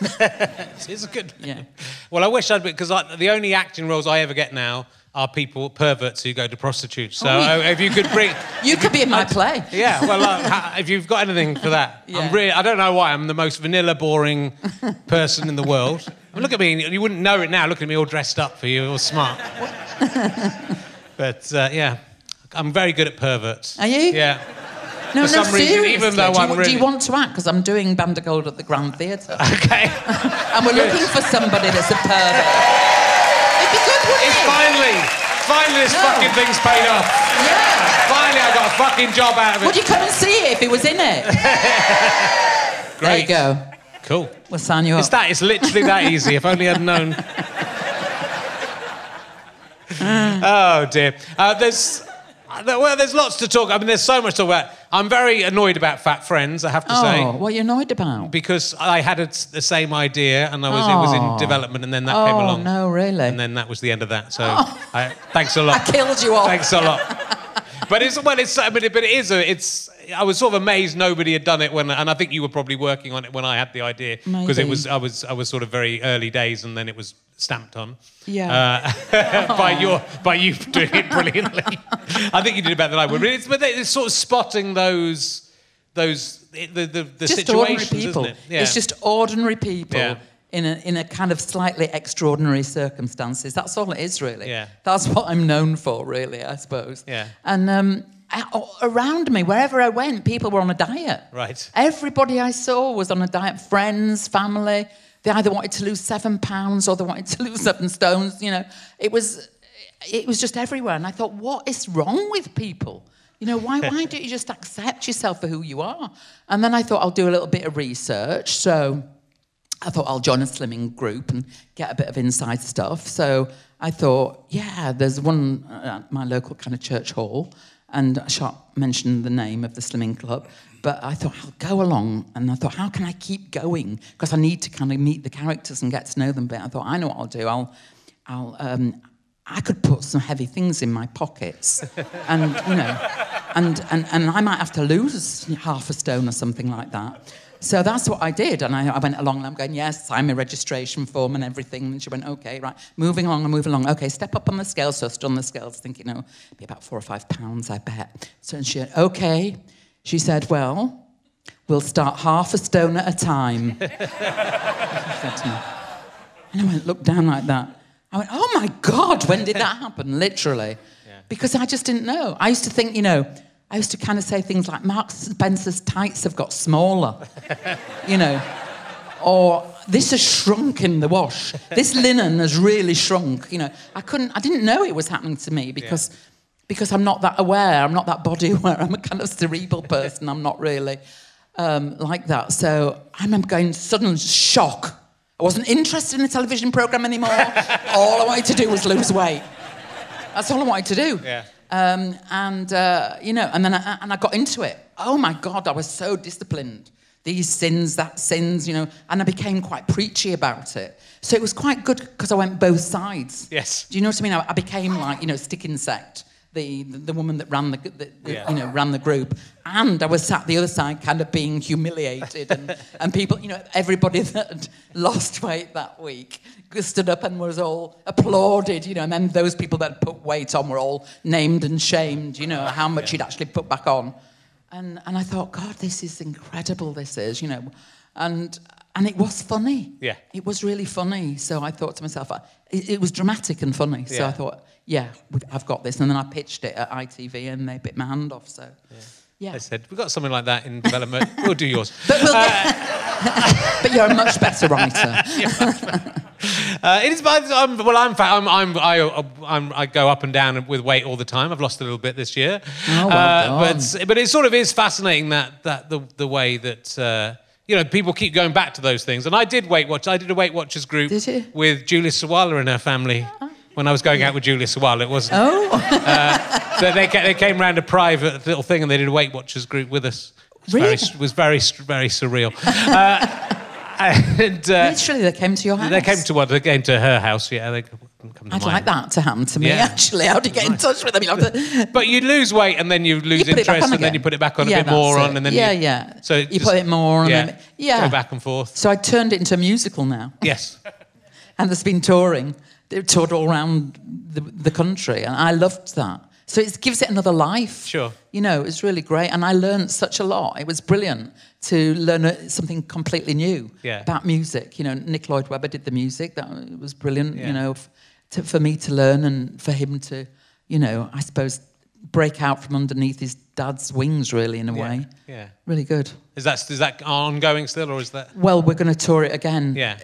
[0.86, 1.32] It's a good.
[1.38, 1.62] Yeah.
[2.10, 5.70] Well, I wish I'd because the only acting roles I ever get now are people
[5.70, 7.18] perverts who go to prostitutes.
[7.18, 7.70] So Oh, yeah.
[7.70, 8.34] if you could bring.
[8.64, 9.62] You could be in my play.
[9.72, 12.18] Yeah, well, uh, if you've got anything for that, Yeah.
[12.20, 14.52] I'm really, I don't know why I'm the most vanilla, boring
[15.06, 16.04] person in the world.
[16.08, 17.66] I mean, look at me, you wouldn't know it now.
[17.66, 19.38] Look at me all dressed up for you, all smart.
[21.16, 21.98] but uh, yeah,
[22.52, 23.78] I'm very good at perverts.
[23.78, 24.12] Are you?
[24.12, 24.40] Yeah.
[25.14, 25.94] No, no, some reason, seriously.
[25.94, 27.30] even though do, I'm you, do you want to act?
[27.32, 29.34] Because I'm doing Band of Gold at the Grand Theatre.
[29.38, 29.86] Okay.
[29.86, 32.42] and we're looking for somebody that's a pervert.
[33.62, 34.33] It'd be good, wouldn't It's it?
[34.46, 34.96] Finally,
[35.48, 36.00] finally this No.
[36.00, 37.06] fucking thing's paid off.
[37.44, 38.08] Yeah.
[38.08, 39.66] Finally, I got a fucking job out of it.
[39.66, 41.24] Would you come and see it if it was in it?
[43.00, 43.22] There Great.
[43.22, 43.58] you go.
[44.04, 44.30] Cool.
[44.50, 45.00] We'll sign you up.
[45.00, 45.28] It's that.
[45.30, 46.36] It's literally that easy.
[46.36, 47.12] If only I'd known.
[50.00, 51.14] oh dear.
[51.36, 52.06] Uh, there's.
[52.60, 53.70] Uh, Well, there's lots to talk.
[53.70, 54.70] I mean, there's so much to talk about.
[54.92, 56.64] I'm very annoyed about fat friends.
[56.64, 58.30] I have to oh, say, what are you annoyed about?
[58.30, 61.38] because I had a, the same idea, and I was it was in Oh.
[61.38, 63.24] development, and then that came oh, along, no, really?
[63.24, 64.32] and then that was the end of that.
[64.32, 64.80] So, Oh.
[64.94, 65.80] I, thanks a lot.
[65.88, 66.46] I killed you all.
[66.46, 67.00] Thanks a lot.
[67.88, 69.90] But it's well, it's I mean, but it is a, it's.
[70.14, 72.48] I was sort of amazed nobody had done it when, and I think you were
[72.48, 75.32] probably working on it when I had the idea because it was I was I
[75.32, 77.96] was sort of very early days, and then it was stamped on.
[78.26, 78.92] Yeah.
[79.12, 81.62] Uh, by your by you doing it brilliantly.
[82.32, 83.20] I think you did it better than I would.
[83.20, 85.52] But it's, but it's sort of spotting those
[85.94, 88.24] those the the, the just ordinary situations, people.
[88.24, 88.40] isn't it?
[88.48, 88.62] Yeah.
[88.62, 90.18] It's just ordinary people Yeah.
[90.52, 93.54] in, a, in a kind of slightly extraordinary circumstances.
[93.54, 94.48] That's all it is, really.
[94.48, 94.68] Yeah.
[94.84, 97.04] That's what I'm known for, really, I suppose.
[97.06, 97.28] Yeah.
[97.44, 98.04] And um,
[98.82, 101.20] around me, wherever I went, people were on a diet.
[101.32, 101.70] Right.
[101.74, 103.60] Everybody I saw was on a diet.
[103.60, 104.86] Friends, family.
[105.24, 108.40] They either wanted to lose seven pounds or they wanted to lose seven stones.
[108.40, 108.64] You know,
[108.98, 109.48] it was,
[110.10, 110.94] it was just everywhere.
[110.94, 113.06] And I thought, what is wrong with people?
[113.40, 116.10] You know, why, why don't you just accept yourself for who you are?
[116.48, 118.52] And then I thought I'll do a little bit of research.
[118.52, 119.02] So
[119.82, 123.06] I thought I'll join a slimming group and get a bit of inside stuff.
[123.06, 123.48] So
[123.80, 127.52] I thought, yeah, there's one at my local kind of church hall,
[127.90, 130.48] and I shan't mention the name of the slimming club,
[130.84, 133.98] but I thought I'll go along, and I thought, how can I keep going?
[134.12, 136.48] Because I need to kind of meet the characters and get to know them a
[136.48, 136.60] bit.
[136.60, 137.48] I thought, I know what I'll do.
[137.48, 137.74] I'll,
[138.26, 139.00] I'll, um,
[139.46, 141.82] I could put some heavy things in my pockets,
[142.28, 143.08] and you know,
[143.54, 147.32] and, and and I might have to lose half a stone or something like that.
[147.60, 148.60] So that's what I did.
[148.60, 151.84] And I, I went along and I'm going, yes, sign my registration form and everything.
[151.92, 152.76] And she went, okay, right.
[152.98, 153.88] Moving along and moving along.
[153.88, 154.92] Okay, step up on the scale.
[154.92, 156.24] So I stood on the scales thinking, oh,
[156.58, 158.30] be about four or five pounds, I bet.
[158.42, 159.56] So and she went, okay.
[160.04, 161.06] She said, well,
[161.66, 163.70] we'll start half a stone at a time.
[163.80, 165.54] she said to me.
[166.52, 167.80] And I went, look down like that.
[168.12, 170.18] I went, oh my God, when did that happen?
[170.18, 170.76] Literally.
[171.28, 172.36] Because I just didn't know.
[172.38, 173.26] I used to think, you know,
[173.70, 177.26] I used to kind of say things like, Mark Spencer's tights have got smaller,
[178.06, 178.40] you know,
[179.24, 181.52] or this has shrunk in the wash.
[181.70, 183.70] This linen has really shrunk, you know.
[183.96, 186.10] I couldn't, I didn't know it was happening to me because,
[186.68, 187.82] because I'm not that aware.
[187.84, 188.80] I'm not that body aware.
[188.80, 190.28] I'm a kind of cerebral person.
[190.28, 190.98] I'm not really
[191.56, 192.52] um, like that.
[192.52, 195.00] So I remember going sudden shock.
[195.38, 197.30] I wasn't interested in the television program anymore.
[197.88, 199.42] all I wanted to do was lose weight.
[200.34, 201.20] That's all I wanted to do.
[201.22, 201.44] Yeah.
[201.70, 204.78] Um, and uh, you know, and then I, and I got into it.
[204.96, 206.90] Oh my God, I was so disciplined.
[207.24, 210.98] These sins, that sins, you know, and I became quite preachy about it.
[211.22, 213.48] So it was quite good because I went both sides.
[213.50, 213.88] Yes.
[213.88, 214.32] Do you know what I mean?
[214.34, 217.76] I, I became like you know stick insect, the, the the woman that ran the,
[217.78, 218.48] the, Yeah.
[218.50, 219.36] you know ran the group,
[219.66, 223.48] and I was sat the other side, kind of being humiliated, and, and people, you
[223.48, 226.40] know, everybody that had lost weight that week
[226.80, 230.54] stood up and was all applauded, you know, and then those people that put weight
[230.54, 234.12] on were all named and shamed, you know, how much you'd actually put back on.
[234.72, 237.70] And, and I thought, God, this is incredible, this is, you know.
[238.16, 238.58] And,
[238.96, 239.92] and it was funny.
[240.00, 240.16] Yeah.
[240.32, 241.36] It was really funny.
[241.36, 242.40] So I thought to myself, uh,
[242.70, 244.04] it, it was dramatic and funny.
[244.06, 244.28] So Yeah.
[244.28, 245.08] I thought, yeah,
[245.50, 246.00] I've got this.
[246.00, 248.48] And then I pitched it at ITV and they bit my hand off.
[248.48, 248.68] So,
[249.38, 249.54] yeah.
[249.54, 251.30] I said, we've got something like that in development.
[251.38, 251.92] we'll do yours.
[252.06, 252.32] But, we'll
[253.82, 256.20] but you're a much better writer.
[256.82, 258.36] Uh, it is, I'm, well, I'm, fat.
[258.36, 261.50] I'm, I'm, I, I'm, I go up and down with weight all the time.
[261.50, 262.60] I've lost a little bit this year.
[262.88, 266.58] Oh, well uh, but, but it sort of is fascinating that, that the, the way
[266.58, 269.24] that, uh, you know, people keep going back to those things.
[269.24, 270.06] And I did Weight Watch.
[270.06, 271.10] I did a Weight Watchers group
[271.54, 273.26] with Julia Sawalha and her family.
[273.74, 275.40] When I was going out with Julia Sawalha, it wasn't.
[275.42, 279.32] Oh, So they, they came round a private little thing and they did a Weight
[279.32, 280.32] Watchers group with us.
[280.56, 280.94] It was very, Really?
[280.94, 282.52] it was very, very surreal.
[282.88, 283.26] uh,
[283.98, 285.90] and uh, literally, they came to your house.
[285.90, 286.48] they came to one.
[286.48, 287.50] They came to her house.
[287.52, 287.98] Yeah, they come
[288.34, 288.72] to I'd mine.
[288.72, 289.84] like that to happen to me, Yeah.
[289.90, 290.26] actually.
[290.26, 291.22] How do you get in touch with them?
[291.22, 294.14] You to, But you lose weight and then you lose You it interest and then
[294.14, 295.82] you put it back on Yeah, a bit more that's on and then Yeah, you,
[295.82, 296.20] yeah.
[296.22, 298.00] So You just- put it more on, yeah, then- yeah.
[298.00, 298.76] go back and forth.
[298.76, 300.32] so I turned it into a musical now.
[300.42, 300.78] Yes,
[301.58, 302.56] and there's been touring.
[302.88, 303.98] They've toured all around
[304.34, 306.20] the, the country, and I loved that.
[306.46, 307.86] So it gives it another life.
[307.86, 308.12] Sure.
[308.30, 310.60] You know, it's really great, and I learned such a lot.
[310.60, 314.00] It was brilliant to learn uh, something completely new Yeah.
[314.02, 314.78] about music.
[314.78, 316.34] You know, Nick Lloyd Webber did the music.
[316.34, 317.36] That was brilliant.
[317.36, 317.46] Yeah.
[317.46, 317.74] You know,
[318.30, 320.26] to, for me to learn and for him to,
[320.68, 321.60] you know, I suppose
[322.12, 325.06] break out from underneath his dad's wings, really, in a Yeah, way.
[325.26, 325.48] yeah.
[325.64, 326.10] Really good.
[326.36, 328.36] Is that is that ongoing still or is that?
[328.36, 329.74] Well, we're going to tour it again.
[329.76, 329.96] Yeah.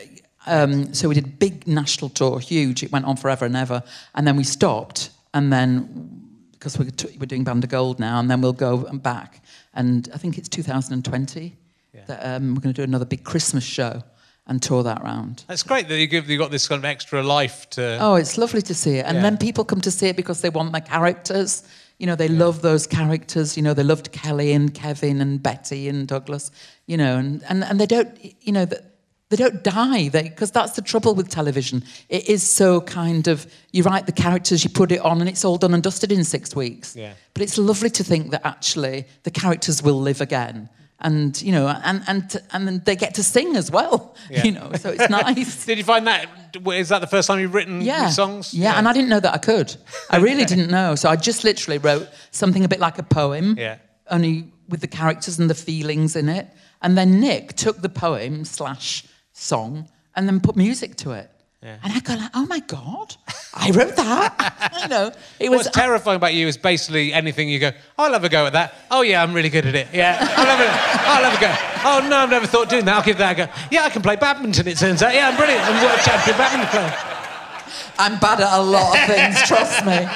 [0.47, 2.83] Um, so we did a big national tour, huge.
[2.83, 3.83] It went on forever and ever,
[4.15, 6.17] and then we stopped, and then
[6.53, 9.43] because we're, t- we're doing Band of Gold now, and then we'll go back,
[9.75, 11.57] and I think it's 2020
[11.95, 12.01] Yeah.
[12.07, 14.03] that um, we're going to do another big Christmas show
[14.47, 15.45] and tour that round.
[15.47, 17.99] That's great that you give you got this kind of extra life to.
[18.01, 19.05] Oh, it's lovely to see it.
[19.07, 19.23] And Yeah.
[19.23, 21.63] then people come to see it because they want the characters.
[21.99, 23.57] You know, they love those characters.
[23.57, 26.51] You know, they loved Kelly and Kevin and Betty and Douglas.
[26.87, 28.81] You know, and, and, and they don't, you know, th-
[29.31, 31.85] they don't die because that's the trouble with television.
[32.09, 35.45] It is so kind of, you write the characters, you put it on, and it's
[35.45, 36.97] all done and dusted in six weeks.
[36.97, 37.13] Yeah.
[37.33, 40.69] But it's lovely to think that actually the characters will live again.
[41.03, 44.43] And, you know, and, and, and then they get to sing as well, Yeah.
[44.45, 45.65] you know, so it's nice.
[45.65, 46.29] Did you find that?
[46.67, 48.09] Is that the first time you've written yeah.
[48.11, 48.53] songs?
[48.53, 49.75] Yeah, and I didn't know that I could.
[50.11, 50.97] I really didn't know.
[50.97, 53.79] So I just literally wrote something a bit like a poem, Yeah.
[54.11, 56.49] only with the characters and the feelings in it.
[56.83, 59.05] And then Nick took the poem slash
[59.41, 61.31] song and then put music to it.
[61.63, 61.77] Yeah.
[61.83, 63.15] And I go like, oh my God,
[63.53, 64.79] I wrote that.
[64.83, 68.13] you know, it was What's terrifying about you is basically anything you go, oh, I'll
[68.15, 68.75] have a go at that.
[68.91, 69.89] Oh, yeah, I'm really good at it.
[69.93, 70.71] Yeah, I'll have a,
[71.11, 71.55] I'll have a go.
[72.07, 72.97] Oh, no, I've never thought of doing that.
[72.97, 73.53] I'll give that a go.
[73.71, 75.13] Yeah, I can play badminton, it turns out.
[75.13, 75.63] Yeah, I'm brilliant.
[75.63, 77.17] I'm world champion badminton player.
[77.99, 80.07] I'm bad at a lot of things, trust me.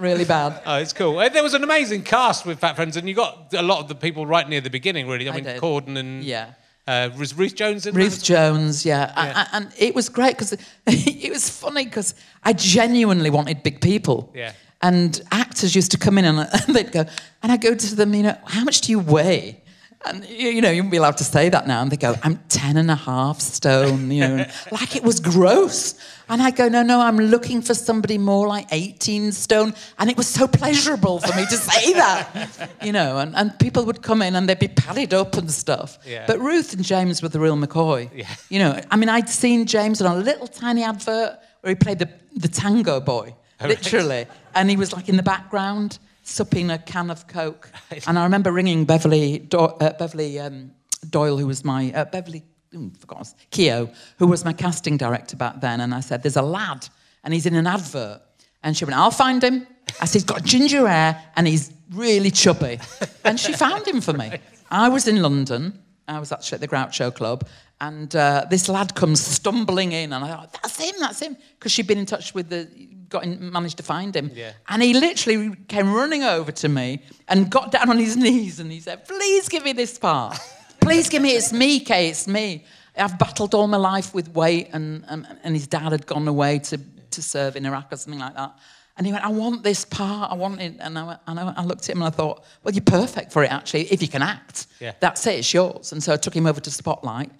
[0.00, 0.62] Really bad.
[0.64, 1.18] Oh, it's cool.
[1.18, 3.88] Uh, There was an amazing cast with Fat Friends, and you got a lot of
[3.88, 5.28] the people right near the beginning, really.
[5.28, 5.60] I I mean, did.
[5.60, 6.52] Corden and Yeah.
[6.86, 8.22] Uh, was Ruth Jones in Ruth?
[8.22, 9.12] Jones, yeah.
[9.16, 9.46] Yeah.
[9.52, 10.52] a- And, it was great because
[10.86, 14.32] it was funny because I genuinely wanted big people.
[14.34, 14.52] Yeah.
[14.82, 17.04] And actors used to come in and, and they'd go,
[17.42, 19.61] and I go to them, you know, how much do you weigh?
[20.04, 21.80] And you know, you wouldn't be allowed to say that now.
[21.80, 25.94] And they go, I'm 10 and a half stone, you know, like it was gross.
[26.28, 29.74] And I go, no, no, I'm looking for somebody more like 18 stone.
[29.98, 33.84] And it was so pleasurable for me to say that, you know, and, and people
[33.84, 35.98] would come in and they'd be padded up and stuff.
[36.06, 36.24] Yeah.
[36.26, 38.10] But Ruth and James were the real McCoy.
[38.14, 38.28] Yeah.
[38.48, 41.98] You know, I mean, I'd seen James on a little tiny advert where he played
[42.00, 43.78] the, the tango boy, Oh, right.
[43.78, 44.26] literally.
[44.54, 47.70] And he was like in the background, supping a can of Coke.
[48.06, 50.72] And I remember ringing Beverly, Do- uh, Beverly um,
[51.08, 52.42] Doyle, who was my, uh, Beverly,
[52.74, 55.80] oh, forgot, Keogh, who was my casting director back then.
[55.80, 56.88] And I said, there's a lad
[57.24, 58.22] and he's in an advert.
[58.62, 59.66] And she went, I'll find him.
[60.00, 62.78] I said, he's got ginger hair and he's really chubby.
[63.24, 64.32] And she found him for me.
[64.68, 65.80] I was in London.
[66.12, 67.46] I was actually at the Groucho Club.
[67.80, 70.12] And uh, this lad comes stumbling in.
[70.12, 71.36] And I thought, that's him, that's him.
[71.58, 72.68] Because she'd been in touch with the,
[73.08, 74.30] got in, managed to find him.
[74.34, 74.52] Yeah.
[74.68, 78.70] And he literally came running over to me and got down on his knees and
[78.70, 80.38] he said, please give me this part.
[80.80, 82.64] Please give me, it's me, Kay, it's me.
[82.96, 86.58] I've battled all my life with weight and, and, and his dad had gone away
[86.58, 86.78] to,
[87.10, 88.54] to serve in Iraq or something like that.
[88.96, 90.74] And he went, I want this part, I want it.
[90.78, 93.42] And I, and I, I looked at him and I thought, well, you're perfect for
[93.42, 94.66] it, actually, if you can act.
[94.80, 94.92] Yeah.
[95.00, 95.92] That's it, it's yours.
[95.92, 97.30] And so I took him over to Spotlight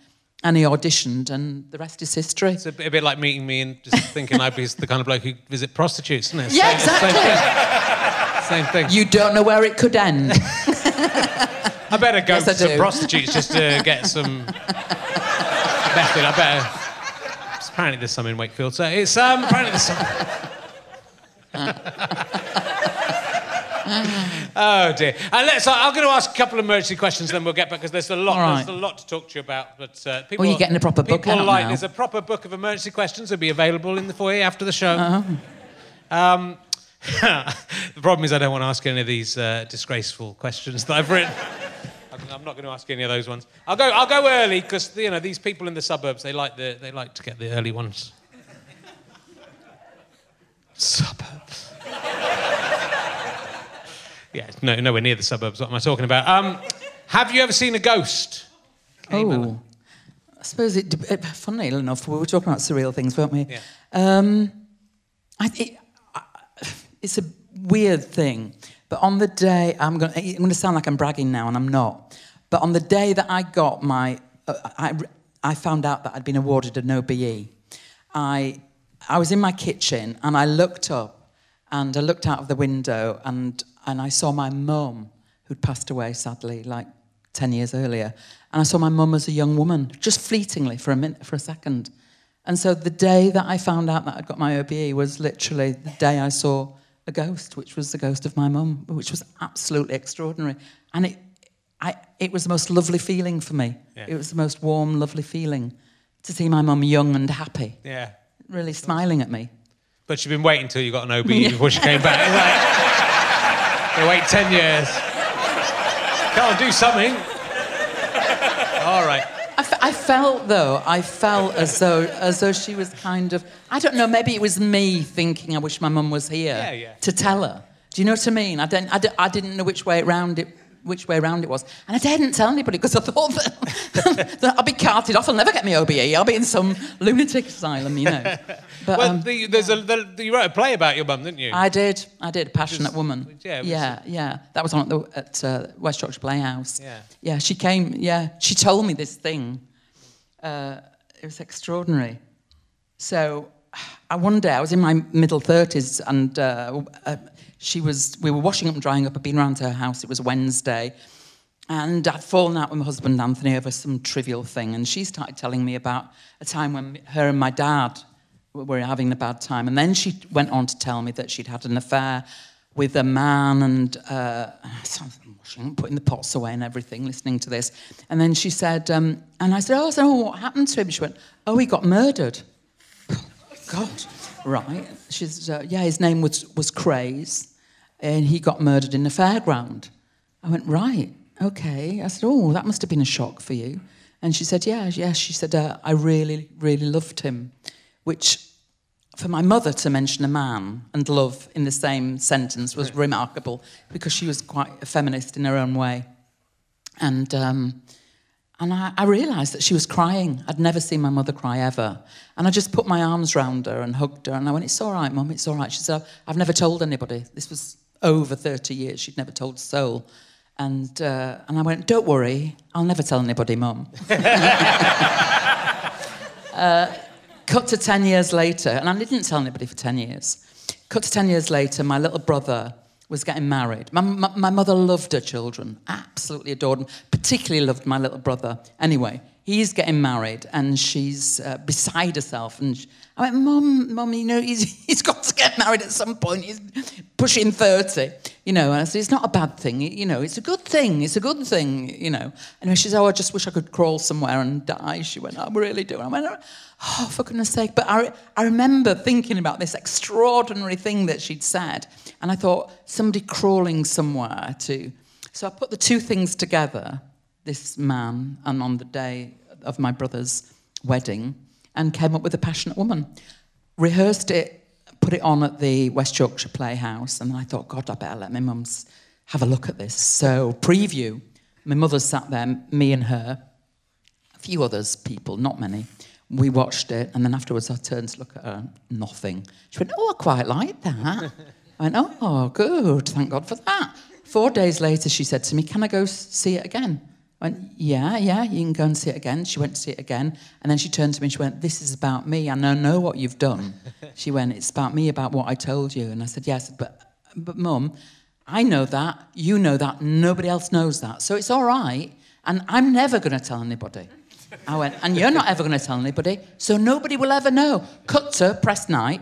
[0.42, 2.52] and he auditioned and the rest is history.
[2.52, 5.00] It's a bit, a bit like meeting me and just thinking I'd be the kind
[5.00, 6.52] of bloke who visit prostitutes, isn't it?
[6.52, 7.10] Yeah, Same- exactly.
[8.48, 8.74] Same thing.
[8.74, 8.96] Same thing.
[8.96, 10.32] You don't know where it could end.
[11.92, 16.24] I better go Yes, to some prostitutes just to get some method.
[16.24, 16.78] I better.
[17.72, 18.74] Apparently, there's some in Wakefield.
[18.74, 19.44] So it's um.
[19.44, 19.96] Apparently, there's some.
[24.56, 25.14] oh dear.
[25.32, 25.66] And let's.
[25.66, 28.10] I'm going to ask a couple of emergency questions, then we'll get back because there's
[28.10, 28.38] a lot.
[28.38, 28.64] Right.
[28.64, 29.78] There's a lot to talk to you about.
[29.78, 30.44] But uh, people.
[30.44, 31.68] Well, you're getting a proper book people like now.
[31.68, 33.28] there's a proper book of emergency questions.
[33.28, 34.92] That will be available in the foyer after the show.
[34.92, 36.16] Uh-huh.
[36.16, 36.58] Um,
[37.02, 40.94] the problem is I don't want to ask any of these uh, disgraceful questions that
[40.94, 41.32] I've written.
[42.12, 43.46] I'm- I'm not going to ask any of those ones.
[43.66, 43.90] I'll go.
[43.90, 46.92] I'll go early because you know these people in the suburbs they like the they
[46.92, 48.12] like to get the early ones.
[50.82, 51.72] Suburbs.
[54.34, 55.60] yeah, no, nowhere near the suburbs.
[55.60, 56.26] What am I talking about?
[56.28, 56.58] Um,
[57.06, 58.46] have you ever seen a ghost?
[59.10, 59.60] Oh,
[60.38, 60.92] I suppose it.
[61.10, 63.46] it- Funnily enough, we were talking about surreal things, weren't we?
[63.48, 63.60] Yeah.
[63.92, 64.52] Um,
[65.38, 65.78] I, it,
[66.14, 66.22] I,
[67.02, 67.22] it's a
[67.54, 68.54] weird thing,
[68.88, 71.56] but on the day I'm going, I'm going to sound like I'm bragging now, and
[71.56, 72.18] I'm not.
[72.50, 74.18] But on the day that I got my,
[74.48, 74.94] uh, I,
[75.44, 77.48] I found out that I'd been awarded an OBE.
[78.14, 78.60] I,
[79.12, 81.32] I was in my kitchen and I looked up,
[81.70, 85.10] and I looked out of the window, and and I saw my mum,
[85.44, 86.86] who'd passed away sadly, like
[87.32, 88.14] 10 years earlier.
[88.52, 91.36] And I saw my mum as a young woman, just fleetingly for a minute, for
[91.36, 91.90] a second.
[92.44, 95.72] And so the day that I found out that I'd got my OBE was literally
[95.72, 96.74] the day I saw
[97.06, 100.56] a ghost, which was the ghost of my mum, which was absolutely extraordinary.
[100.94, 101.18] And it,
[101.80, 103.76] I, it was the most lovely feeling for me.
[103.96, 104.06] Yeah.
[104.08, 105.72] It was the most warm, lovely feeling
[106.24, 108.10] to see my mum young and happy, Yeah,
[108.52, 109.48] really smiling at me.
[110.06, 112.18] but she'd been waiting until you got an OBE before she came back.
[112.18, 114.88] Like, you wait ten years.
[116.34, 117.12] Can't do something.
[118.84, 119.22] All right.
[119.56, 123.44] I, f- I felt though, I felt as though as though she was kind of
[123.70, 126.72] I don't know, maybe it was me thinking I wish my mum was here Yeah,
[126.72, 126.94] yeah.
[127.02, 127.62] to tell her.
[127.94, 128.60] Do you know what I mean?
[128.60, 130.48] I didn't I, I didn't know which way around it
[130.82, 131.64] which way around it was.
[131.86, 135.34] And I didn't tell anybody because I thought that, that I'll be carted off, I'll
[135.34, 138.36] never get my OBE, I'll be in some lunatic asylum, you know.
[138.84, 141.38] But Well, um, the, there's a, the, you wrote a play about your mum, didn't
[141.38, 141.52] you?
[141.54, 142.04] I did.
[142.20, 142.52] I did.
[142.52, 143.38] Passionate woman.
[143.44, 144.38] yeah, was- yeah, yeah.
[144.54, 146.80] That was on at, the, at uh, West Yorkshire Playhouse.
[146.80, 147.00] Yeah.
[147.20, 147.94] Yeah, she came.
[147.96, 149.60] Yeah, she told me this thing.
[150.42, 150.80] Uh,
[151.22, 152.18] it was extraordinary.
[152.98, 153.48] So,
[154.10, 157.16] I one day I was in my middle thirties, and uh, uh,
[157.62, 158.16] she was.
[158.20, 159.16] We were washing up and drying up.
[159.16, 160.02] I'd been round to her house.
[160.02, 160.92] It was Wednesday,
[161.68, 165.36] and I'd fallen out with my husband Anthony over some trivial thing, and she started
[165.36, 166.06] telling me about
[166.40, 168.00] a time when her and my dad
[168.52, 171.46] were having a bad time, and then she went on to tell me that she'd
[171.46, 172.24] had an affair
[172.74, 174.50] with a man, and uh,
[175.38, 177.70] washing, putting the pots away and everything, listening to this,
[178.10, 180.90] and then she said, um, and I said, oh, so what happened to him?
[180.90, 182.40] She went, oh, he got murdered.
[183.70, 184.04] God,
[184.44, 184.88] right?
[185.10, 185.82] She's uh, yeah.
[185.82, 187.51] His name was was Craze,
[188.02, 189.88] and he got murdered in the fairground.
[190.42, 192.02] I went right, okay.
[192.02, 193.80] I said, oh, that must have been a shock for you.
[194.20, 195.12] And she said, yeah, yeah.
[195.12, 197.52] She said, uh, I really, really loved him,
[198.04, 198.44] which
[199.16, 203.62] for my mother to mention a man and love in the same sentence was remarkable
[203.92, 206.04] because she was quite a feminist in her own way.
[207.00, 207.82] And um,
[208.60, 210.42] and I, I realised that she was crying.
[210.46, 212.00] I'd never seen my mother cry ever.
[212.36, 214.34] And I just put my arms round her and hugged her.
[214.34, 215.72] And I went, It's all right, Mum, it's all right.
[215.72, 217.24] She said, I've never told anybody.
[217.34, 219.00] This was over 30 years.
[219.00, 220.06] She'd never told a soul.
[220.58, 223.88] And, uh, and I went, Don't worry, I'll never tell anybody, Mum.
[226.52, 226.92] uh,
[227.46, 230.46] cut to 10 years later, and I didn't tell anybody for 10 years.
[230.88, 232.74] Cut to 10 years later, my little brother
[233.08, 233.92] was getting married.
[233.92, 238.58] My, my, my mother loved her children, absolutely adored them, particularly loved my little brother.
[238.80, 242.60] Anyway, he's getting married and she's uh, beside herself.
[242.60, 242.86] And
[243.16, 246.44] I went, Mum, Mum, you know, he's, he's got to get married at some point.
[246.44, 246.60] He's
[247.16, 248.10] pushing 30,
[248.44, 248.72] you know.
[248.72, 251.02] And I said, it's not a bad thing, you know, it's a good thing.
[251.02, 252.32] It's a good thing, you know.
[252.60, 255.02] And she said, oh, I just wish I could crawl somewhere and die.
[255.02, 255.98] She went, I really do.
[255.98, 257.74] I went, oh, for goodness sake.
[257.74, 261.86] But I, I remember thinking about this extraordinary thing that she'd said.
[262.22, 264.90] And I thought, somebody crawling somewhere to.
[265.32, 267.00] So I put the two things together,
[267.44, 270.52] this man, and on the day of my brother's
[270.84, 271.34] wedding,
[271.74, 273.06] and came up with a passionate woman.
[273.78, 274.66] Rehearsed it,
[275.00, 278.32] put it on at the West Yorkshire Playhouse, and I thought, God, I better let
[278.32, 278.86] my mum's
[279.26, 279.94] have a look at this.
[279.94, 281.20] So, preview.
[281.64, 283.40] My mother sat there, me and her,
[284.34, 285.86] a few others, people, not many.
[286.28, 289.46] We watched it, and then afterwards I turned to look at her, nothing.
[289.70, 291.32] She went, Oh, I quite like that.
[291.80, 293.96] I went, Oh, good, thank God for that.
[294.24, 297.00] Four days later, she said to me, Can I go see it again?
[297.42, 299.44] I went, Yeah, yeah, you can go and see it again.
[299.44, 301.60] She went to see it again, and then she turned to me and she went,
[301.60, 303.74] This is about me, and I know what you've done.
[304.14, 306.04] she went, It's about me, about what I told you.
[306.04, 307.00] And I said, Yes, but,
[307.34, 307.94] but mum,
[308.46, 311.20] I know that, you know that, nobody else knows that.
[311.20, 312.12] So it's all right,
[312.44, 314.08] and I'm never going to tell anybody.
[314.68, 317.84] I went, and you're not ever going to tell anybody, so nobody will ever know.
[318.06, 319.20] Cut to press night.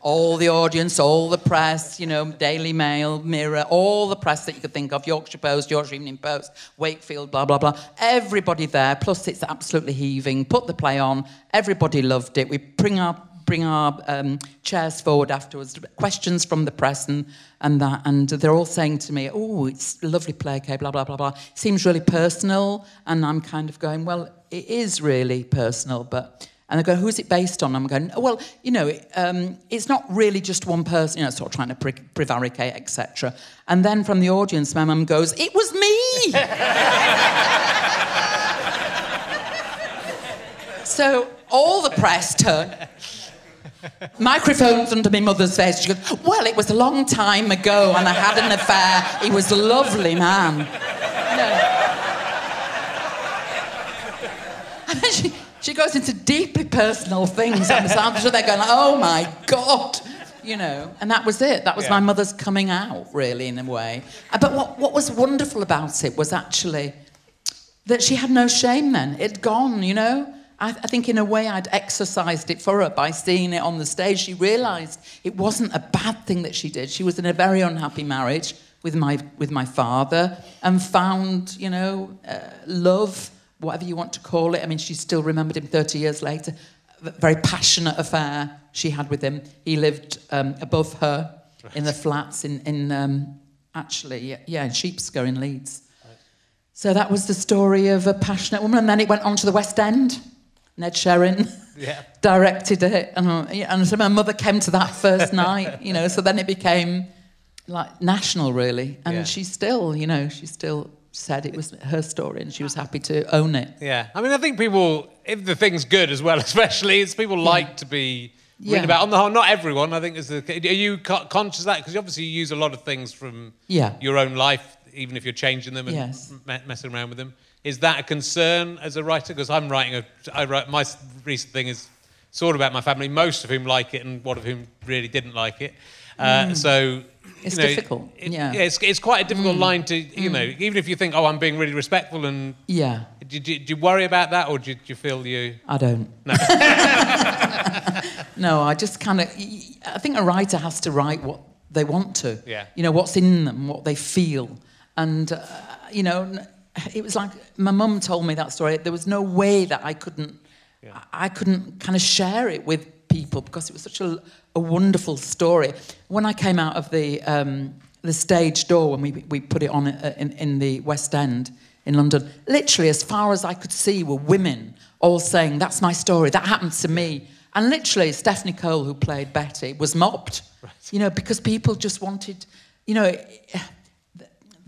[0.00, 4.54] All the audience, all the press, you know, Daily Mail, Mirror, all the press that
[4.54, 7.78] you could think of, Yorkshire Post, Yorkshire Evening Post, Wakefield, blah, blah, blah.
[7.98, 10.44] Everybody there, plus it's absolutely heaving.
[10.44, 11.24] Put the play on.
[11.52, 12.48] Everybody loved it.
[12.48, 17.26] We bring our bring our um, chairs forward afterwards, questions from the press and,
[17.60, 18.00] and that.
[18.04, 21.32] And they're all saying to me, oh, it's lovely play, okay, blah, blah, blah, blah.
[21.54, 22.86] Seems really personal.
[23.06, 26.48] And I'm kind of going, well, it is really personal, but...
[26.70, 27.74] And they go, who's it based on?
[27.74, 31.30] I'm going, oh, well, you know, um, it's not really just one person, you know,
[31.30, 33.34] sort of trying to pre- prevaricate, etc.
[33.66, 36.30] And then from the audience, my mum goes, it was me!
[40.84, 42.72] so all the press turn.
[44.20, 45.80] Microphones under my mother's face.
[45.80, 49.02] She goes, well, it was a long time ago and I had an affair.
[49.24, 50.58] He was a lovely man.
[51.36, 51.76] No.
[54.90, 57.70] And then she, she goes into deeply personal things.
[57.70, 59.98] And I'm sure they're going, oh my God.
[60.42, 61.64] You know, and that was it.
[61.64, 61.90] That was Yeah.
[61.90, 64.02] my mother's coming out, really, in a way.
[64.32, 66.94] Uh, But what, what was wonderful about it was actually
[67.86, 69.16] that she had no shame then.
[69.20, 70.32] It'd gone, you know.
[70.58, 73.76] I, I think in a way I'd exercised it for her by seeing it on
[73.78, 74.18] the stage.
[74.20, 76.88] She realised it wasn't a bad thing that she did.
[76.90, 81.68] She was in a very unhappy marriage with my with my father and found, you
[81.68, 83.30] know, uh, love,
[83.60, 84.62] whatever you want to call it.
[84.62, 86.54] I mean, she still remembered him 30 years later.
[87.04, 89.42] A very passionate affair she had with him.
[89.64, 91.40] He lived um, above her
[91.74, 93.38] in the flats in in um,
[93.74, 95.82] actually yeah, in Sheepscar in Leeds.
[96.72, 99.46] So that was the story of a passionate woman, and then it went on to
[99.46, 100.18] the West End.
[100.76, 101.46] Ned Sherrin
[101.76, 102.02] Yeah.
[102.22, 106.08] directed it, and, and so my mother came to that first night, you know.
[106.08, 107.06] So then it became
[107.66, 109.24] like national, really, and Yeah.
[109.24, 112.98] she still, you know, she still said it was her story, and she was happy
[113.00, 113.68] to own it.
[113.80, 117.38] Yeah, I mean, I think people, if the thing's good as well, especially, it's people
[117.38, 118.84] like to be written Yeah.
[118.84, 119.02] about.
[119.02, 119.92] On the whole, not everyone.
[119.92, 120.38] I think is the.
[120.48, 121.78] Are you conscious of that?
[121.78, 123.94] Because obviously you use a lot of things from Yeah.
[124.00, 126.32] your own life, even if you're changing them and Yes.
[126.46, 127.34] me- messing around with them.
[127.64, 129.34] Is that a concern as a writer?
[129.34, 130.04] Because I'm writing a.
[130.32, 130.84] I write my
[131.24, 131.88] recent thing is
[132.30, 135.08] sort of about my family, most of whom like it, and one of whom really
[135.08, 135.74] didn't like it.
[136.18, 136.70] Uh, So.
[136.70, 137.04] Mm.
[137.42, 138.52] It's you know, difficult, it- yeah.
[138.52, 138.66] Mm.
[138.66, 141.38] it's, it's quite a difficult line to, you know, even if you think, oh, I'm
[141.38, 144.74] being really respectful and Yeah, do, do, do you worry about that, or do you,
[144.74, 145.56] do you feel you?
[145.68, 146.08] I don't.
[146.26, 146.34] No.
[148.36, 149.28] no, I just kind of.
[149.86, 152.42] I think a writer has to write what they want to.
[152.46, 152.66] Yeah.
[152.74, 154.50] You know what's in them, what they feel,
[154.96, 155.40] and uh,
[155.92, 156.32] you know,
[156.94, 158.76] it was like my mum told me that story.
[158.78, 160.38] There was no way that I couldn't.
[160.84, 164.22] I I couldn't kind of share it with people because it was such a,
[164.54, 165.72] a wonderful story.
[166.08, 169.70] When I came out of the um, the stage door when we we put it
[169.70, 171.50] on uh, in, in the West End
[171.86, 175.92] in London, literally as far as I could see were women all saying, "That's my
[175.92, 176.30] story.
[176.30, 180.42] That happened to me." And literally, Stephanie Cole, who played Betty, was mobbed.
[180.92, 182.46] You know, because people just wanted,
[182.86, 183.12] you know.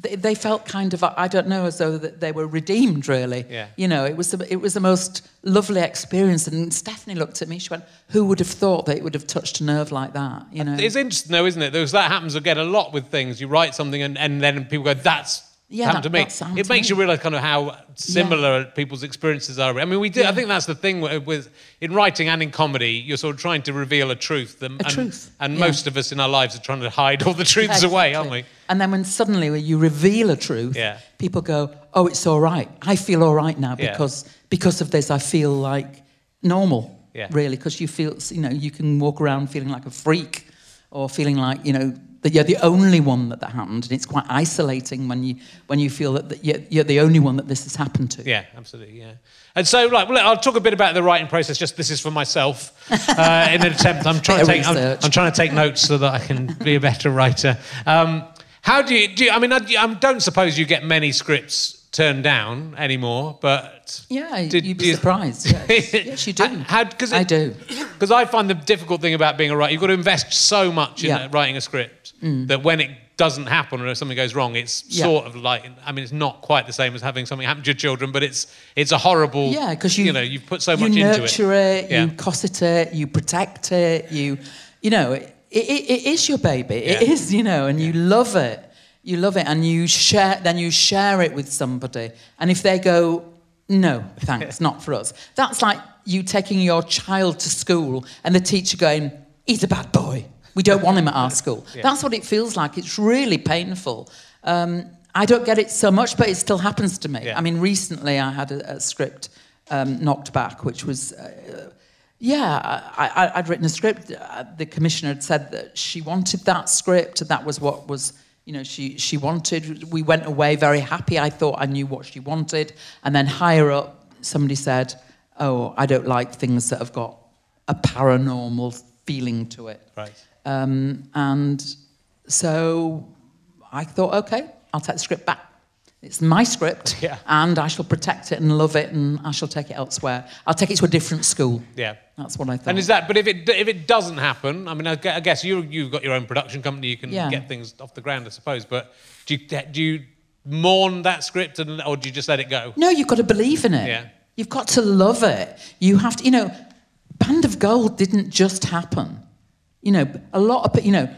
[0.03, 3.45] They, they felt kind of, I don't know, as though that they were redeemed, really.
[3.49, 3.69] Yeah.
[3.77, 6.47] You know, it was, the- it was the most lovely experience.
[6.47, 9.27] And Stephanie looked at me, she went, Who would have thought that it would have
[9.27, 10.47] touched a nerve like that?
[10.53, 10.77] You know?
[10.79, 11.73] It's interesting, though, isn't it?
[11.73, 13.41] Because that happens again a lot with things.
[13.41, 15.43] You write something, and, and then people go, "That's
[15.73, 16.95] Yeah, happened that- to me." It makes me.
[16.95, 19.79] you realise kind of how similar people's experiences are.
[19.81, 20.23] I mean, we do.
[20.25, 21.49] I think that's the thing with, with
[21.81, 22.93] in writing and in comedy.
[23.07, 25.61] You're sort of trying to reveal a truth, that, and, truth, and yeah.
[25.67, 28.31] most of us in our lives are trying to hide all the truths away, aren't
[28.31, 28.45] we?
[28.69, 30.99] And then when suddenly when you reveal a truth, Yeah.
[31.19, 32.69] people go, "Oh, it's all right.
[32.83, 33.91] I feel all right now Yeah.
[33.93, 35.11] because because of this.
[35.11, 36.03] I feel like
[36.43, 37.29] normal, Yeah.
[37.31, 40.47] really, because you feel you know you can walk around feeling like a freak,
[40.91, 44.07] or feeling like you know that you're the only one that that happened, and it's
[44.07, 47.49] quite isolating when you when you feel that, that you're, you're the only one that
[47.49, 48.23] this has happened to.
[48.23, 48.99] Yeah, absolutely.
[48.99, 49.15] Yeah.
[49.55, 51.59] And so, like, well, I'll talk a bit about the writing process.
[51.59, 52.73] Just this is for myself,
[53.09, 54.07] uh, in an attempt.
[54.07, 54.67] I'm trying to take.
[54.67, 54.99] I'm.
[55.03, 57.59] I'm trying to take notes so that I can be a better writer.
[57.87, 58.25] Um,
[58.63, 59.09] how do you?
[59.09, 63.39] Do you, I mean, I, I don't suppose you get many scripts turned down anymore,
[63.41, 65.47] but Yeah, Did- you'd be you- surprised.
[65.69, 66.45] Yes, yes you do.
[66.67, 67.55] How, cause I do.
[67.93, 70.73] Because I find the difficult thing about being a writer, you've got to invest so
[70.73, 71.29] much in Yeah.
[71.29, 71.35] Mm.
[71.35, 72.15] writing a script
[72.49, 75.05] that when it doesn't happen or if something goes wrong, it's Yeah.
[75.05, 77.69] sort of like I mean, it's not quite the same as having something happen to
[77.69, 79.53] your children, but it's it's a horrible.
[79.53, 81.15] Yeah, because you know you've put so you much into it.
[81.15, 82.05] You nurture it, Yeah.
[82.07, 84.39] you cosset it, you protect it, you
[84.81, 86.77] you know it, it, it is your baby.
[86.77, 88.59] It is you know, and you love it.
[89.03, 90.41] You love it, and you share.
[90.43, 93.25] Then you share it with somebody, and if they go,
[93.69, 95.13] no, thanks, not for us.
[95.35, 99.13] That's like you taking your child to school, and the teacher going,
[99.47, 100.27] he's a bad boy.
[100.55, 101.67] We don't want him at our school.
[101.83, 102.79] That's what it feels like.
[102.79, 104.11] It's really painful.
[104.45, 107.27] Um, I don't get it so much, but it still happens to me.
[107.27, 107.39] Yeah.
[107.39, 109.29] I mean, recently I had a, a script
[109.71, 111.71] um, knocked back, which was, uh,
[112.19, 112.61] yeah,
[112.97, 114.11] I, I, I'd written a script.
[114.11, 117.21] Uh, the commissioner had said that she wanted that script.
[117.21, 118.15] And that was what was,
[118.45, 119.93] you know, she, she wanted.
[119.93, 121.19] We went away very happy.
[121.19, 122.73] I thought I knew what she wanted.
[123.05, 124.95] And then higher up, somebody said,
[125.39, 127.19] oh, I don't like things that have got
[127.69, 129.81] a paranormal feeling to it.
[129.97, 130.13] Right.
[130.45, 131.65] Um, and
[132.27, 133.09] so
[133.73, 135.52] I thought, okay, I'll take the script back.
[136.03, 137.19] It's my script, Yeah.
[137.27, 140.29] and I shall protect it and love it, and I shall take it elsewhere.
[140.47, 141.63] I'll take it to a different school.
[141.77, 141.95] Yeah.
[142.19, 142.71] That's what I thought.
[142.71, 143.07] And is that?
[143.07, 146.13] But if it if it doesn't happen, I mean, I guess you you've got your
[146.15, 146.89] own production company.
[146.89, 147.31] You can Yeah.
[147.31, 148.65] get things off the ground, I suppose.
[148.65, 148.93] But
[149.27, 149.41] do you
[149.73, 150.03] do you
[150.45, 152.73] mourn that script, and, or do you just let it go?
[152.77, 153.87] No, you've got to believe in it.
[153.87, 154.09] Yeah.
[154.37, 155.57] You've got to love it.
[155.79, 156.51] You have to, you know,
[157.19, 159.21] Band of Gold didn't just happen.
[159.83, 161.09] You know, a lot of, you know,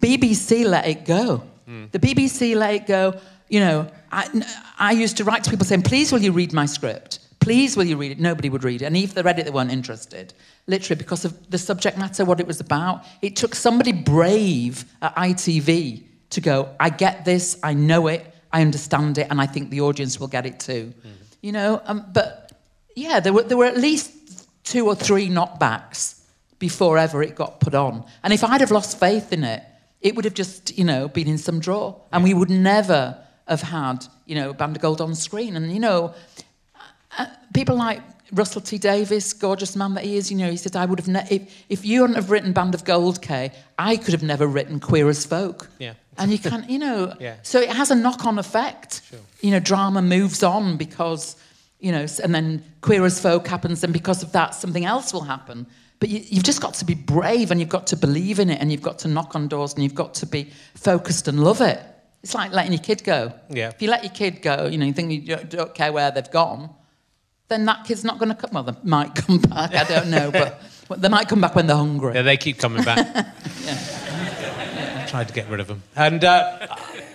[0.00, 1.42] BBC let it go.
[1.66, 1.86] Hmm.
[1.92, 3.14] The BBC let it go.
[3.48, 4.44] You know, I,
[4.78, 7.20] I used to write to people saying, please will you read my script?
[7.40, 8.20] Please will you read it?
[8.20, 8.86] Nobody would read it.
[8.86, 10.32] And if they read it, they weren't interested.
[10.66, 13.04] Literally, because of the subject matter, what it was about.
[13.20, 18.62] It took somebody brave at ITV to go, I get this, I know it, I
[18.62, 20.94] understand it, and I think the audience will get it too.
[21.42, 22.52] You know, um, but
[22.96, 26.22] yeah, there were, there were at least two or three knockbacks
[26.58, 28.04] before ever it got put on.
[28.22, 29.62] And if I'd have lost faith in it,
[30.00, 32.00] it would have just, you know, been in some drawer.
[32.12, 33.18] And we would never
[33.48, 35.56] have had, you know, Band of Gold on screen.
[35.56, 36.14] And, you know,
[37.18, 38.00] uh, people like
[38.32, 41.08] Russell T Davies, gorgeous man that he is, you know, he said, I would have,
[41.08, 44.46] ne- if, if you hadn't have written Band of Gold, Kay, I could have never
[44.46, 45.68] written Queer as Folk.
[45.78, 45.94] Yeah.
[46.16, 47.36] And you can't, you know, Yeah.
[47.42, 49.02] so it has a knock-on effect.
[49.10, 49.18] Sure.
[49.40, 51.36] You know, drama moves on because,
[51.80, 55.22] you know, and then Queer as Folk happens, and because of that, something else will
[55.24, 55.66] happen.
[56.00, 58.60] But you, you've just got to be brave, and you've got to believe in it,
[58.60, 61.60] and you've got to knock on doors, and you've got to be focused and love
[61.60, 61.80] it.
[62.24, 63.34] It's like letting your kid go.
[63.50, 63.68] Yeah.
[63.68, 66.30] If you let your kid go, you know, you think you don't, care where they've
[66.30, 66.70] gone,
[67.48, 68.48] then that kid's not going to come.
[68.54, 69.74] Well, they might come back.
[69.74, 70.58] I don't know, but
[70.88, 72.14] but they might come back when they're hungry.
[72.14, 73.26] Yeah, they keep coming back.
[73.64, 75.06] Yeah.
[75.08, 75.82] Tried to get rid of them.
[75.96, 76.66] And uh,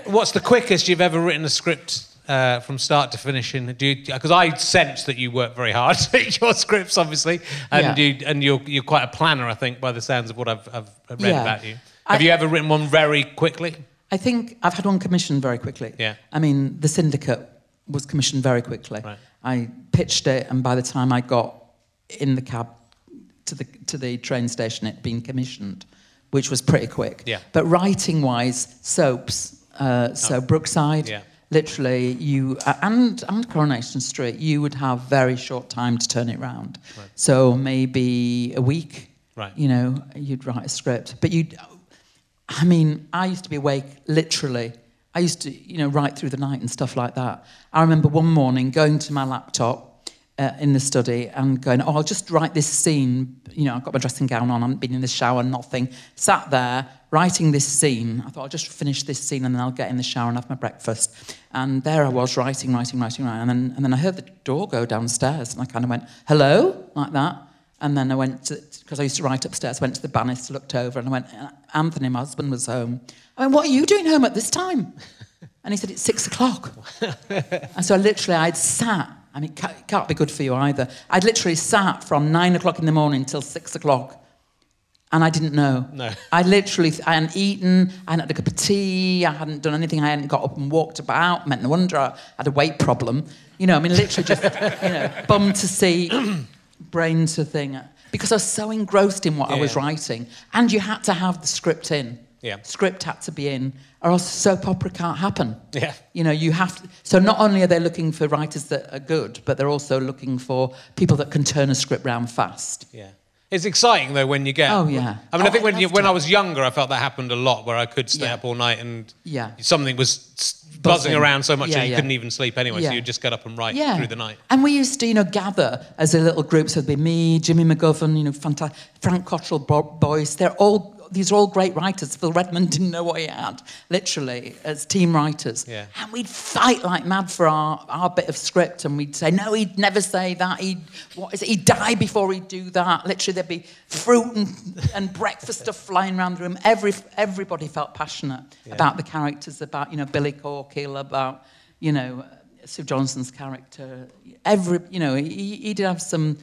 [0.06, 3.56] what's the quickest you've ever written a script uh, from start to finish?
[3.56, 7.40] In because I sense that you work very hard at your scripts, obviously,
[7.72, 8.04] and Yeah.
[8.06, 10.70] you and you're you're quite a planner, I think, by the sounds of what I've,
[10.72, 11.42] I've read Yeah.
[11.42, 11.78] about you.
[12.06, 13.76] I- Have you ever written one very quickly?
[14.12, 15.94] I think I've had one commissioned very quickly.
[16.00, 16.16] Yeah.
[16.32, 17.48] I mean, the syndicate
[17.88, 19.02] was commissioned very quickly.
[19.04, 19.18] Right.
[19.44, 21.56] I pitched it, and by the time I got
[22.20, 22.68] in the cab
[23.46, 25.86] to the to the train station, it'd been commissioned,
[26.32, 27.24] which was pretty quick.
[27.26, 27.40] Yeah.
[27.54, 29.64] But writing wise, soaps.
[29.80, 31.08] Uh, so Brookside.
[31.08, 31.22] Yeah.
[31.52, 36.30] Literally, you uh, and and Coronation Street, you would have very short time to turn
[36.30, 36.78] it round.
[36.96, 37.10] Right.
[37.16, 39.10] So maybe a week.
[39.36, 39.52] Right.
[39.58, 41.48] You know, you'd write a script, but you.
[42.50, 44.74] I mean, I used to be awake literally.
[45.14, 47.46] I used to, you know, write through the night and stuff like that.
[47.72, 51.96] I remember one morning going to my laptop uh, in the study and going, oh,
[51.96, 53.42] I'll just write this scene.
[53.52, 55.90] You know, I've got my dressing gown on, I haven't been in the shower, nothing.
[56.16, 58.24] Sat there writing this scene.
[58.26, 60.38] I thought I'll just finish this scene and then I'll get in the shower and
[60.38, 61.36] have my breakfast.
[61.52, 63.42] And there I was writing, writing, writing, writing.
[63.42, 66.04] And then, and then I heard the door go downstairs and I kind of went,
[66.28, 67.49] hello, like that.
[67.82, 70.54] And then I went to, because I used to write upstairs, went to the banister,
[70.54, 71.28] looked over, and I went,
[71.74, 73.02] Anthony, my husband, was home.
[73.38, 74.94] I went, what are you doing home at this time?
[75.62, 76.72] And he said, it's six o'clock.
[77.02, 80.42] and so I literally I'd sat, I mean, it can't, it can't be good for
[80.42, 80.88] you either.
[81.10, 84.24] I'd literally sat from nine o'clock in the morning till six o'clock.
[85.12, 85.88] And I didn't know.
[85.92, 86.12] No.
[86.32, 89.74] I literally, I hadn't eaten, I hadn't had a cup of tea, I hadn't done
[89.74, 91.48] anything, I hadn't got up and walked about.
[91.48, 93.26] Meant no wonder I had a weight problem.
[93.58, 96.10] You know, I mean, literally just, you know, bum to see,
[96.80, 97.80] brain to thing.
[98.12, 100.28] Because I was so engrossed in what I was writing.
[100.54, 102.20] And you had to have the script in.
[102.42, 102.58] Yeah.
[102.64, 105.58] Script had to be in, or else soap opera can't happen.
[105.74, 105.94] Yeah.
[106.14, 106.90] You know, you have to.
[107.04, 110.38] So not only are they looking for writers that are good, but they're also looking
[110.38, 112.86] for people that can turn a script round fast.
[112.94, 113.10] Yeah.
[113.52, 114.70] It's exciting though when you get.
[114.72, 115.18] Oh, yeah.
[115.34, 116.06] I mean, I Oh, think I when you, when.
[116.06, 118.36] I was younger, I felt that happened a lot, where I could stay Yeah.
[118.36, 119.52] up all night and Yeah.
[119.60, 120.18] something was
[120.82, 121.16] buzzing Buzzing.
[121.16, 121.98] around so much Yeah, that you yeah.
[121.98, 122.84] couldn't even sleep anyway.
[122.84, 124.38] So you'd just get up and write through the night.
[124.52, 126.70] And we used to, you know, gather as a little group.
[126.70, 130.36] So it'd be me, Jimmy McGovern, you know, fantastic, Frank Cottrell, Boyce.
[130.36, 132.16] They're all, these are all great writers.
[132.16, 135.66] Phil Redmond didn't know what he had, literally, as team writers.
[135.68, 135.86] Yeah.
[136.00, 138.86] And we'd fight like mad for our, our bit of script.
[138.86, 140.60] And we'd say, no, he'd never say that.
[140.60, 140.82] He'd,
[141.16, 141.48] what is it?
[141.48, 143.06] He'd die before he'd do that.
[143.06, 146.58] Literally, there'd be fruit and, and breakfast stuff flying around the room.
[146.64, 151.46] Every, everybody felt passionate about the characters, about, you know, Billy Corkhill, about,
[151.80, 152.26] you know,
[152.66, 154.08] Sue Johnston's character.
[154.46, 156.38] Every, you know, he, he did have some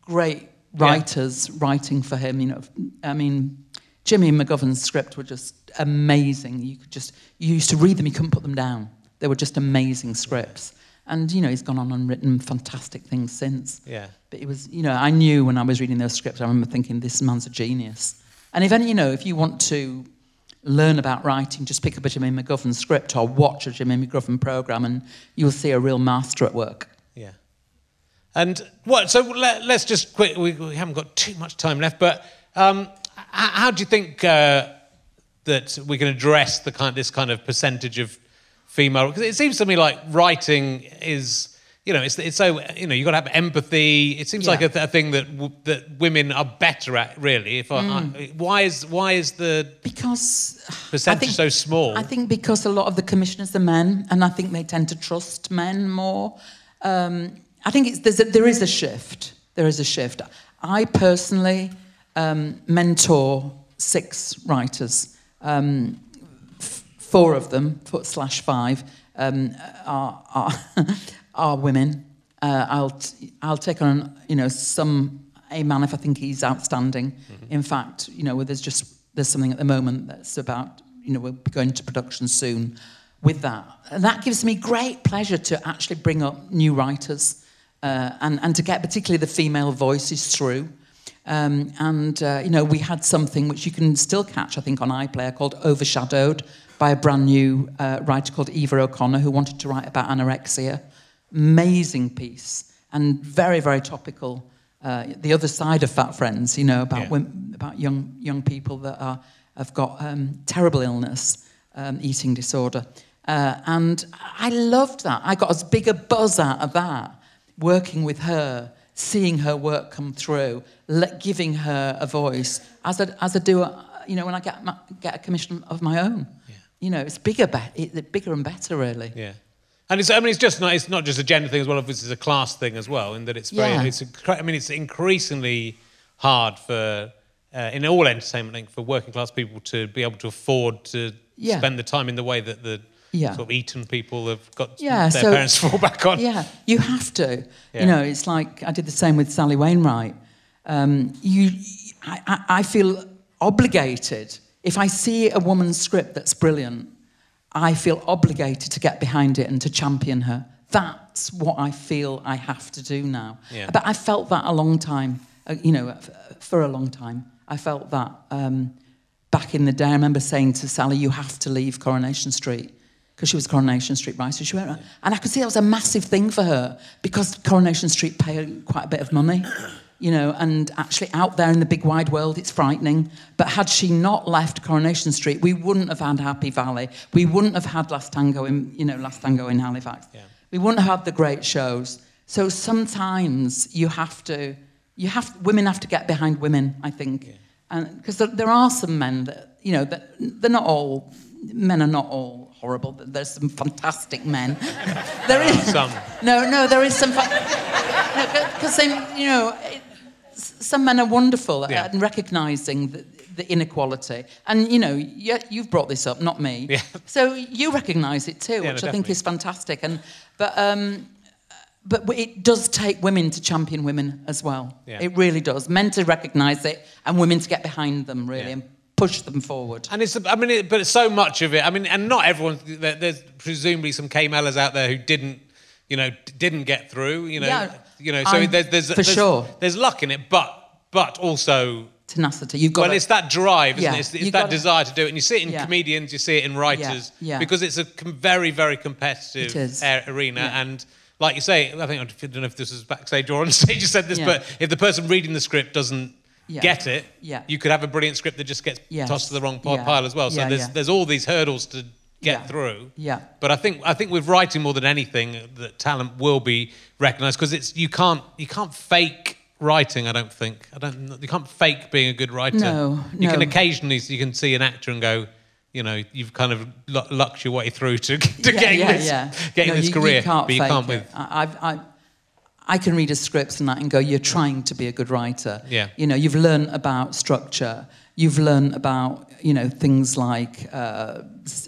[0.00, 2.40] great writers writing for him.
[2.40, 2.60] You know,
[3.04, 3.64] I mean,
[4.08, 6.62] Jimmy McGovern's script were just amazing.
[6.62, 8.88] You could just, you used to read them, you couldn't put them down.
[9.18, 10.72] They were just amazing scripts.
[11.06, 13.82] And, you know, he's gone on and written fantastic things since.
[13.84, 14.06] Yeah.
[14.30, 16.70] But it was, you know, I knew when I was reading those scripts, I remember
[16.70, 18.22] thinking, this man's a genius.
[18.54, 20.06] And if any, you know, if you want to
[20.62, 24.40] learn about writing, just pick up a Jimmy McGovern script or watch a Jimmy McGovern
[24.40, 25.02] program and
[25.34, 26.88] you'll see a real master at work.
[27.14, 27.32] Yeah.
[28.34, 29.10] And what?
[29.10, 30.38] So let, us just quick.
[30.38, 32.24] We, we, haven't got too much time left, but
[32.56, 32.88] um,
[33.30, 34.68] how do you think uh,
[35.44, 38.18] that we can address the kind this kind of percentage of
[38.66, 39.08] female?
[39.08, 41.54] Because it seems to me like writing is.
[41.86, 44.10] You know, it's, it's so you know you got to have empathy.
[44.18, 44.50] It seems Yeah.
[44.50, 47.16] like a, th- a thing that w- that women are better at.
[47.16, 48.02] Really, if I, I,
[48.36, 50.60] why is why is the Because
[50.90, 51.96] percentage think- so small?
[51.96, 54.90] I think because a lot of the commissioners are men, and I think they tend
[54.90, 56.36] to trust men more.
[56.82, 59.32] Um, I think it's, there's a, there is a shift.
[59.54, 60.20] There is a shift.
[60.62, 61.70] I personally
[62.18, 65.16] um, mentor six writers.
[65.40, 66.00] Um,
[66.58, 68.82] f- four of them, four slash five,
[69.14, 69.52] um,
[69.86, 70.50] are, are,
[71.34, 72.04] are women.
[72.42, 76.42] Uh, I'll, t- I'll take on, you know, some, a man if I think he's
[76.42, 77.12] outstanding.
[77.50, 81.20] In fact, you know, there's just, there's something at the moment that's about, you know,
[81.20, 82.78] we'll be going to production soon
[83.22, 83.64] with that.
[83.90, 87.44] And that gives me great pleasure to actually bring up new writers
[87.82, 90.68] uh, and, and to get particularly the female voices through.
[91.28, 94.80] Um, and, uh, you know, we had something which you can still catch, I think,
[94.80, 96.42] on iPlayer called Overshadowed
[96.78, 100.80] by a brand new uh, writer called Eva O'Connor who wanted to write about anorexia.
[101.32, 104.50] Amazing piece and very, very topical.
[104.82, 107.08] Uh, the other side of Fat Friends, you know, about, Yeah.
[107.10, 109.20] women, about young, young people that are,
[109.56, 112.86] have got um, terrible illness, um, eating disorder.
[113.26, 114.06] Uh, and
[114.38, 115.20] I loved that.
[115.24, 117.10] I got as big a buzz out of that,
[117.58, 123.14] working with her, seeing her work come through, let, giving her a voice, as I,
[123.20, 126.00] as I do, uh, you know, when I get, my, get a commission of my
[126.00, 126.26] own.
[126.80, 129.12] You know, it's bigger, it, bigger and better, really.
[129.14, 129.34] Yeah.
[129.88, 131.78] And it's, I mean, it's just not, it's not just a gender thing as well,
[131.78, 133.84] obviously it's a class thing as well, in that it's very, Yeah.
[133.84, 135.78] it's, I mean, it's increasingly
[136.16, 137.12] hard for,
[137.54, 141.58] uh, in all entertainment, for working class people to be able to afford to Yeah.
[141.58, 142.80] spend the time in the way that the
[143.12, 143.30] Yeah.
[143.32, 146.18] sort of Eton people have got Yeah, their so- parents to fall back on.
[146.20, 147.44] Yeah, you have to.
[147.72, 147.80] Yeah.
[147.80, 150.14] You know, it's like I did the same with Sally Wainwright.
[150.66, 151.50] Um, you,
[152.02, 153.04] I, I I feel
[153.40, 154.38] obligated.
[154.62, 156.88] If I see a woman's script that's brilliant,
[157.52, 160.44] I feel obligated to get behind it and to champion her.
[160.70, 163.38] That's what I feel I have to do now.
[163.50, 163.70] Yeah.
[163.72, 165.96] But I felt that a long time, uh, you know,
[166.40, 167.24] for a long time.
[167.48, 168.74] I felt that um,
[169.30, 169.86] back in the day.
[169.86, 172.70] I remember saying to Sally, you have to leave Coronation Street
[173.18, 174.44] because she was a Coronation Street writer.
[174.44, 177.88] She went, and I could see that was a massive thing for her because Coronation
[177.88, 179.42] Street paid quite a bit of money,
[179.98, 183.10] you know, and actually out there in the big wide world, it's frightening.
[183.36, 186.90] But had she not left Coronation Street, we wouldn't have had Happy Valley.
[187.12, 190.06] We wouldn't have had Last Tango in, you know, Last Tango in Halifax.
[190.14, 190.20] Yeah.
[190.52, 192.00] We wouldn't have had the great shows.
[192.26, 194.54] So sometimes you have to,
[194.94, 197.34] you have, women have to get behind women, I think.
[197.68, 201.12] And because there, there are some men that, you know, that they're not all,
[201.52, 202.92] men are not all horrible.
[202.98, 204.56] There's some fantastic men.
[205.26, 205.90] there is some.
[206.22, 207.12] No, no, there is some.
[207.12, 208.78] Because
[209.16, 209.82] you know, it,
[210.34, 211.84] some men are wonderful Yeah.
[211.84, 213.04] at recognizing the,
[213.36, 216.66] the inequality, and you know, you, you've brought this up, not me.
[216.70, 216.80] Yeah.
[217.06, 219.80] So you recognize it too, Yeah, which no, I think is fantastic.
[219.82, 220.00] And
[220.36, 221.08] but um,
[221.86, 224.76] but it does take women to champion women as well.
[224.86, 224.98] Yeah.
[225.00, 225.68] It really does.
[225.68, 228.48] Men to recognize it, and women to get behind them really Yeah.
[228.54, 228.62] and
[228.98, 229.88] push them forward.
[229.90, 232.58] And it's, I mean, it, but so much of it, I mean, and not everyone,
[232.66, 235.40] there- there's presumably some Kay Mellors out there who didn't,
[235.88, 238.94] you know, didn't get through, you know, Yeah, you know, so I'm- there's, there's, for
[238.96, 239.48] there's, sure.
[239.60, 240.52] there's luck in it, but,
[240.90, 242.58] but also, Tenacity.
[242.58, 242.82] You've got.
[242.82, 244.00] well, to- it's that drive, isn't Yeah, it?
[244.00, 245.08] It's, it's that gotta- desire to do it.
[245.08, 245.64] And you see it in Yeah.
[245.64, 247.38] comedians, you see it in writers, yeah.
[247.38, 249.82] because it's a com- very, very competitive It is.
[250.08, 250.40] arena.
[250.40, 250.60] Yeah.
[250.60, 250.84] And
[251.20, 253.80] like you say, I think, I don't know if this was backstage or on stage
[253.82, 254.24] you said this, Yeah.
[254.26, 256.14] but if the person reading the script doesn't
[256.48, 256.60] Yeah.
[256.62, 257.42] get it, Yeah.
[257.46, 259.08] you could have a brilliant script that just gets Yes.
[259.08, 259.84] tossed to the wrong Yeah.
[259.84, 260.30] pile as well.
[260.30, 261.84] So Yeah, there's, there's all these hurdles to
[262.22, 262.90] get through.
[262.96, 263.20] Yeah.
[263.40, 267.38] But I think I think with writing more than anything, that talent will be recognised
[267.38, 270.08] because it's you can't you can't fake writing.
[270.08, 272.58] I don't think I don't you can't fake being a good writer.
[272.58, 275.26] No, you can occasionally you can see an actor and go.
[275.74, 279.30] You know, you've kind of lucked your way through to, to getting this, yeah.
[279.54, 280.88] getting No, this you- career, You can't but you fake can't it.
[280.88, 281.10] with.
[281.14, 281.80] I, I've-
[282.68, 285.10] I, can read a script and that and go, you're trying to be a good
[285.10, 285.62] writer.
[285.68, 285.88] Yeah.
[285.96, 287.86] You know, you've learned about structure.
[288.14, 291.22] You've learned about, you know, things like uh,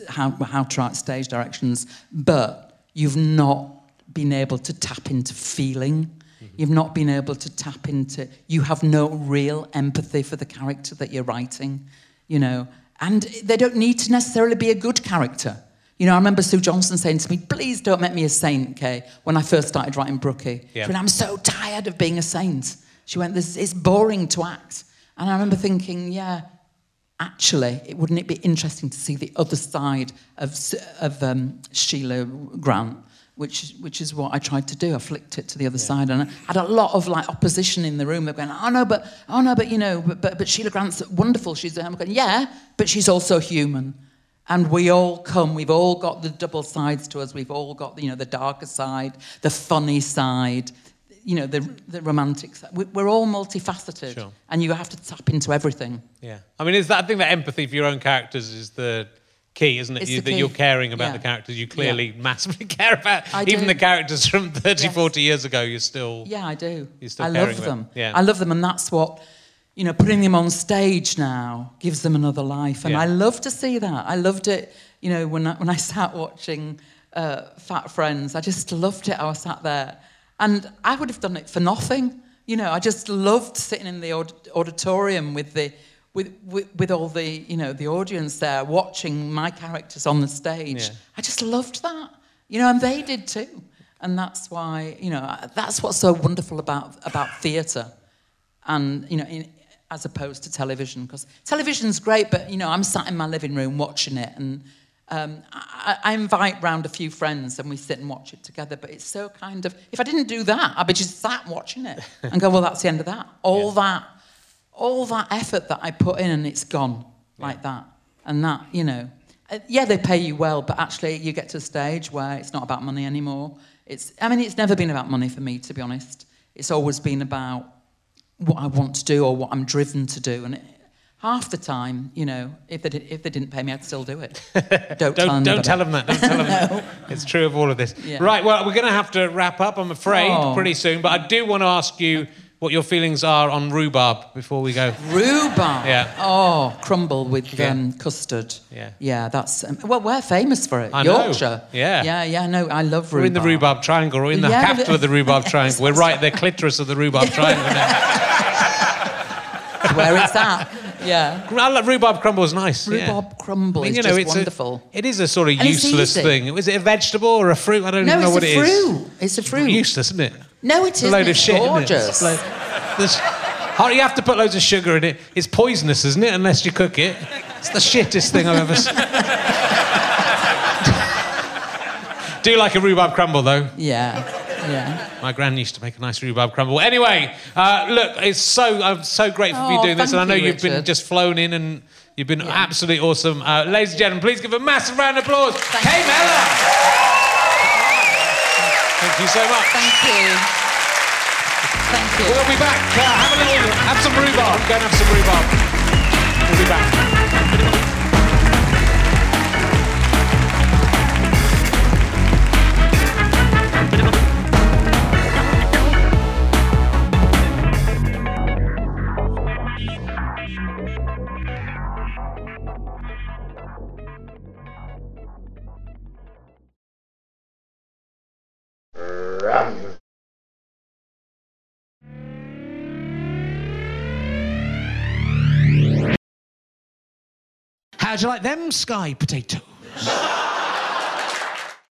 [0.08, 3.80] how, how to write stage directions, but you've not
[4.12, 6.06] been able to tap into feeling.
[6.42, 6.54] Mm-hmm.
[6.56, 10.94] You've not been able to tap into, you have no real empathy for the character
[10.96, 11.86] that you're writing,
[12.26, 12.66] you know.
[13.00, 15.56] And they don't need to necessarily be a good character.
[16.00, 18.74] You know, I remember Sue Johnston saying to me, please don't make me a saint,
[18.78, 20.66] Kay, when I first started writing Brookie.
[20.72, 20.84] Yeah.
[20.84, 22.76] She went, I'm so tired of being a saint.
[23.04, 24.84] She went, this, it's boring to act.
[25.18, 26.40] And I remember thinking, yeah,
[27.20, 30.58] actually, it, wouldn't it be interesting to see the other side of,
[31.02, 32.96] of um, Sheila Grant,
[33.34, 34.94] which which is what I tried to do.
[34.94, 37.84] I flicked it to the other side, and I had a lot of like opposition
[37.84, 38.24] in the room.
[38.24, 41.06] They're going, "Oh no, but oh no, but you know, but but, but Sheila Grant's
[41.08, 41.54] wonderful.
[41.54, 42.46] She's I'm going, yeah,
[42.78, 43.94] but she's also human."
[44.50, 47.32] And we all come, we've all got the double sides to us.
[47.32, 50.72] We've all got, you know, the darker side, the funny side,
[51.24, 52.70] you know, the, the romantic side.
[52.74, 54.14] We- We're all multifaceted.
[54.14, 54.32] Sure.
[54.48, 56.02] And you have to tap into everything.
[56.20, 56.38] Yeah.
[56.58, 59.06] I mean, is that I think that empathy for your own characters is the
[59.54, 60.08] key, isn't it?
[60.08, 61.12] You, that you're caring about Yeah.
[61.12, 61.56] the characters.
[61.60, 63.32] You clearly massively care about.
[63.32, 63.66] I Even do.
[63.66, 64.94] the characters from 30, Yes.
[64.94, 66.24] 40 years ago, you're still.
[66.26, 66.88] Yeah, I do.
[67.00, 67.88] You're still I love them.
[67.94, 68.12] yeah.
[68.16, 69.22] I love them, and that's what
[69.74, 69.92] you know.
[69.92, 73.00] Putting them on stage now gives them another life, and Yeah.
[73.00, 74.06] I love to see that.
[74.06, 74.74] I loved it.
[75.00, 76.80] You know, when I, when I sat watching
[77.14, 79.18] uh, Fat Friends, I just loved it.
[79.18, 79.98] I was sat there,
[80.38, 82.20] and I would have done it for nothing.
[82.46, 85.72] You know, I just loved sitting in the aud- auditorium with the.
[86.12, 90.26] With, with, with all the you know the audience there watching my characters on the
[90.26, 90.94] stage, Yeah.
[91.16, 92.10] I just loved that,
[92.48, 93.62] you know, and they did too.
[94.00, 97.92] And that's why, you know, that's what's so wonderful about, about theatre
[98.66, 99.48] and, you know, in,
[99.90, 101.06] as opposed to television.
[101.06, 104.62] Because television's great, but, you know, I'm sat in my living room watching it and
[105.10, 108.76] um, I, I invite round a few friends and we sit and watch it together.
[108.76, 111.86] But it's so kind of, if I didn't do that, I'd be just sat watching
[111.86, 113.28] it and go, well, that's the end of that.
[113.42, 114.04] All that,
[114.72, 117.04] all that effort that I put in and it's gone
[117.38, 117.84] like that.
[118.24, 119.10] And that, you know,
[119.50, 122.52] uh, yeah, they pay you well, but actually you get to a stage where it's
[122.52, 123.56] not about money anymore.
[123.86, 126.26] It's, I mean, it's never been about money for me, to be honest.
[126.54, 127.66] It's always been about
[128.40, 130.44] what I want to do or what I'm driven to do.
[130.44, 130.60] And
[131.18, 134.20] half the time, you know, if they, if they didn't pay me, I'd still do
[134.20, 134.42] it.
[134.54, 136.06] Don't, tell Don't, them don't tell them that.
[136.06, 136.84] Don't tell them that.
[137.10, 137.94] It's true of all of this.
[138.04, 138.22] Yeah.
[138.22, 140.54] Right, well, we're going to have to wrap up, I'm afraid, Oh.
[140.54, 141.02] pretty soon.
[141.02, 142.26] But I do want to ask you
[142.60, 144.92] what your feelings are on rhubarb before we go.
[145.08, 145.86] Rhubarb.
[145.86, 146.14] Yeah.
[146.18, 147.70] Oh, crumble with Yeah.
[147.70, 148.54] um, custard.
[148.70, 148.90] Yeah.
[148.98, 150.90] Yeah, that's um, well, we're famous for it.
[150.94, 151.24] I know.
[151.24, 151.62] Yorkshire.
[151.72, 152.02] Yeah.
[152.04, 152.46] Yeah, yeah.
[152.46, 153.26] No, I love We're rhubarb.
[153.26, 154.20] in the rhubarb triangle.
[154.20, 155.82] We're in the Yeah, capital of the rhubarb triangle.
[155.82, 158.18] We're right at the clitoris of the rhubarb triangle now.
[159.94, 160.68] Where it's at.
[161.04, 161.48] Yeah.
[161.50, 162.86] I love rhubarb crumble is nice.
[162.86, 163.06] yeah.
[163.06, 164.82] Rhubarb crumble I mean, is you know, just it's wonderful.
[164.94, 166.56] A, it is a sort of And useless thing.
[166.58, 167.84] Is it a vegetable or a fruit?
[167.84, 168.84] I don't no, even know it's what it is.
[168.84, 169.10] A fruit.
[169.20, 169.70] It's a fruit.
[169.70, 170.32] Useless, isn't it?
[170.62, 171.12] No, it It's a isn't.
[171.12, 172.22] load of It's shit, gorgeous.
[172.22, 173.00] isn't it?
[173.00, 175.16] Like- oh, you have to put loads of sugar in it.
[175.34, 176.34] It's poisonous, isn't it?
[176.34, 177.16] Unless you cook it.
[177.58, 178.94] It's the shittest thing I've ever seen.
[182.42, 183.68] Do you like a rhubarb crumble, though.
[183.76, 184.16] Yeah,
[184.70, 185.10] yeah.
[185.22, 186.80] My gran used to make a nice rhubarb crumble.
[186.80, 190.24] Anyway, uh, look, it's so I'm so grateful for you Oh, doing this, and I
[190.24, 191.82] know you, you've been just flown in and
[192.16, 193.42] you've been absolutely awesome.
[193.42, 195.54] Uh, ladies and gentlemen, please give a massive round of applause.
[195.62, 196.79] Kay Mellor.
[199.00, 199.64] Thank you so much.
[199.72, 200.28] Thank you.
[201.88, 202.26] Thank you.
[202.28, 202.76] We'll be back.
[202.92, 204.60] Uh, have a little, have some rhubarb.
[204.68, 205.46] Go and have some rhubarb.
[206.50, 207.19] We'll be back.
[238.10, 239.62] How'd you like them sky potatoes?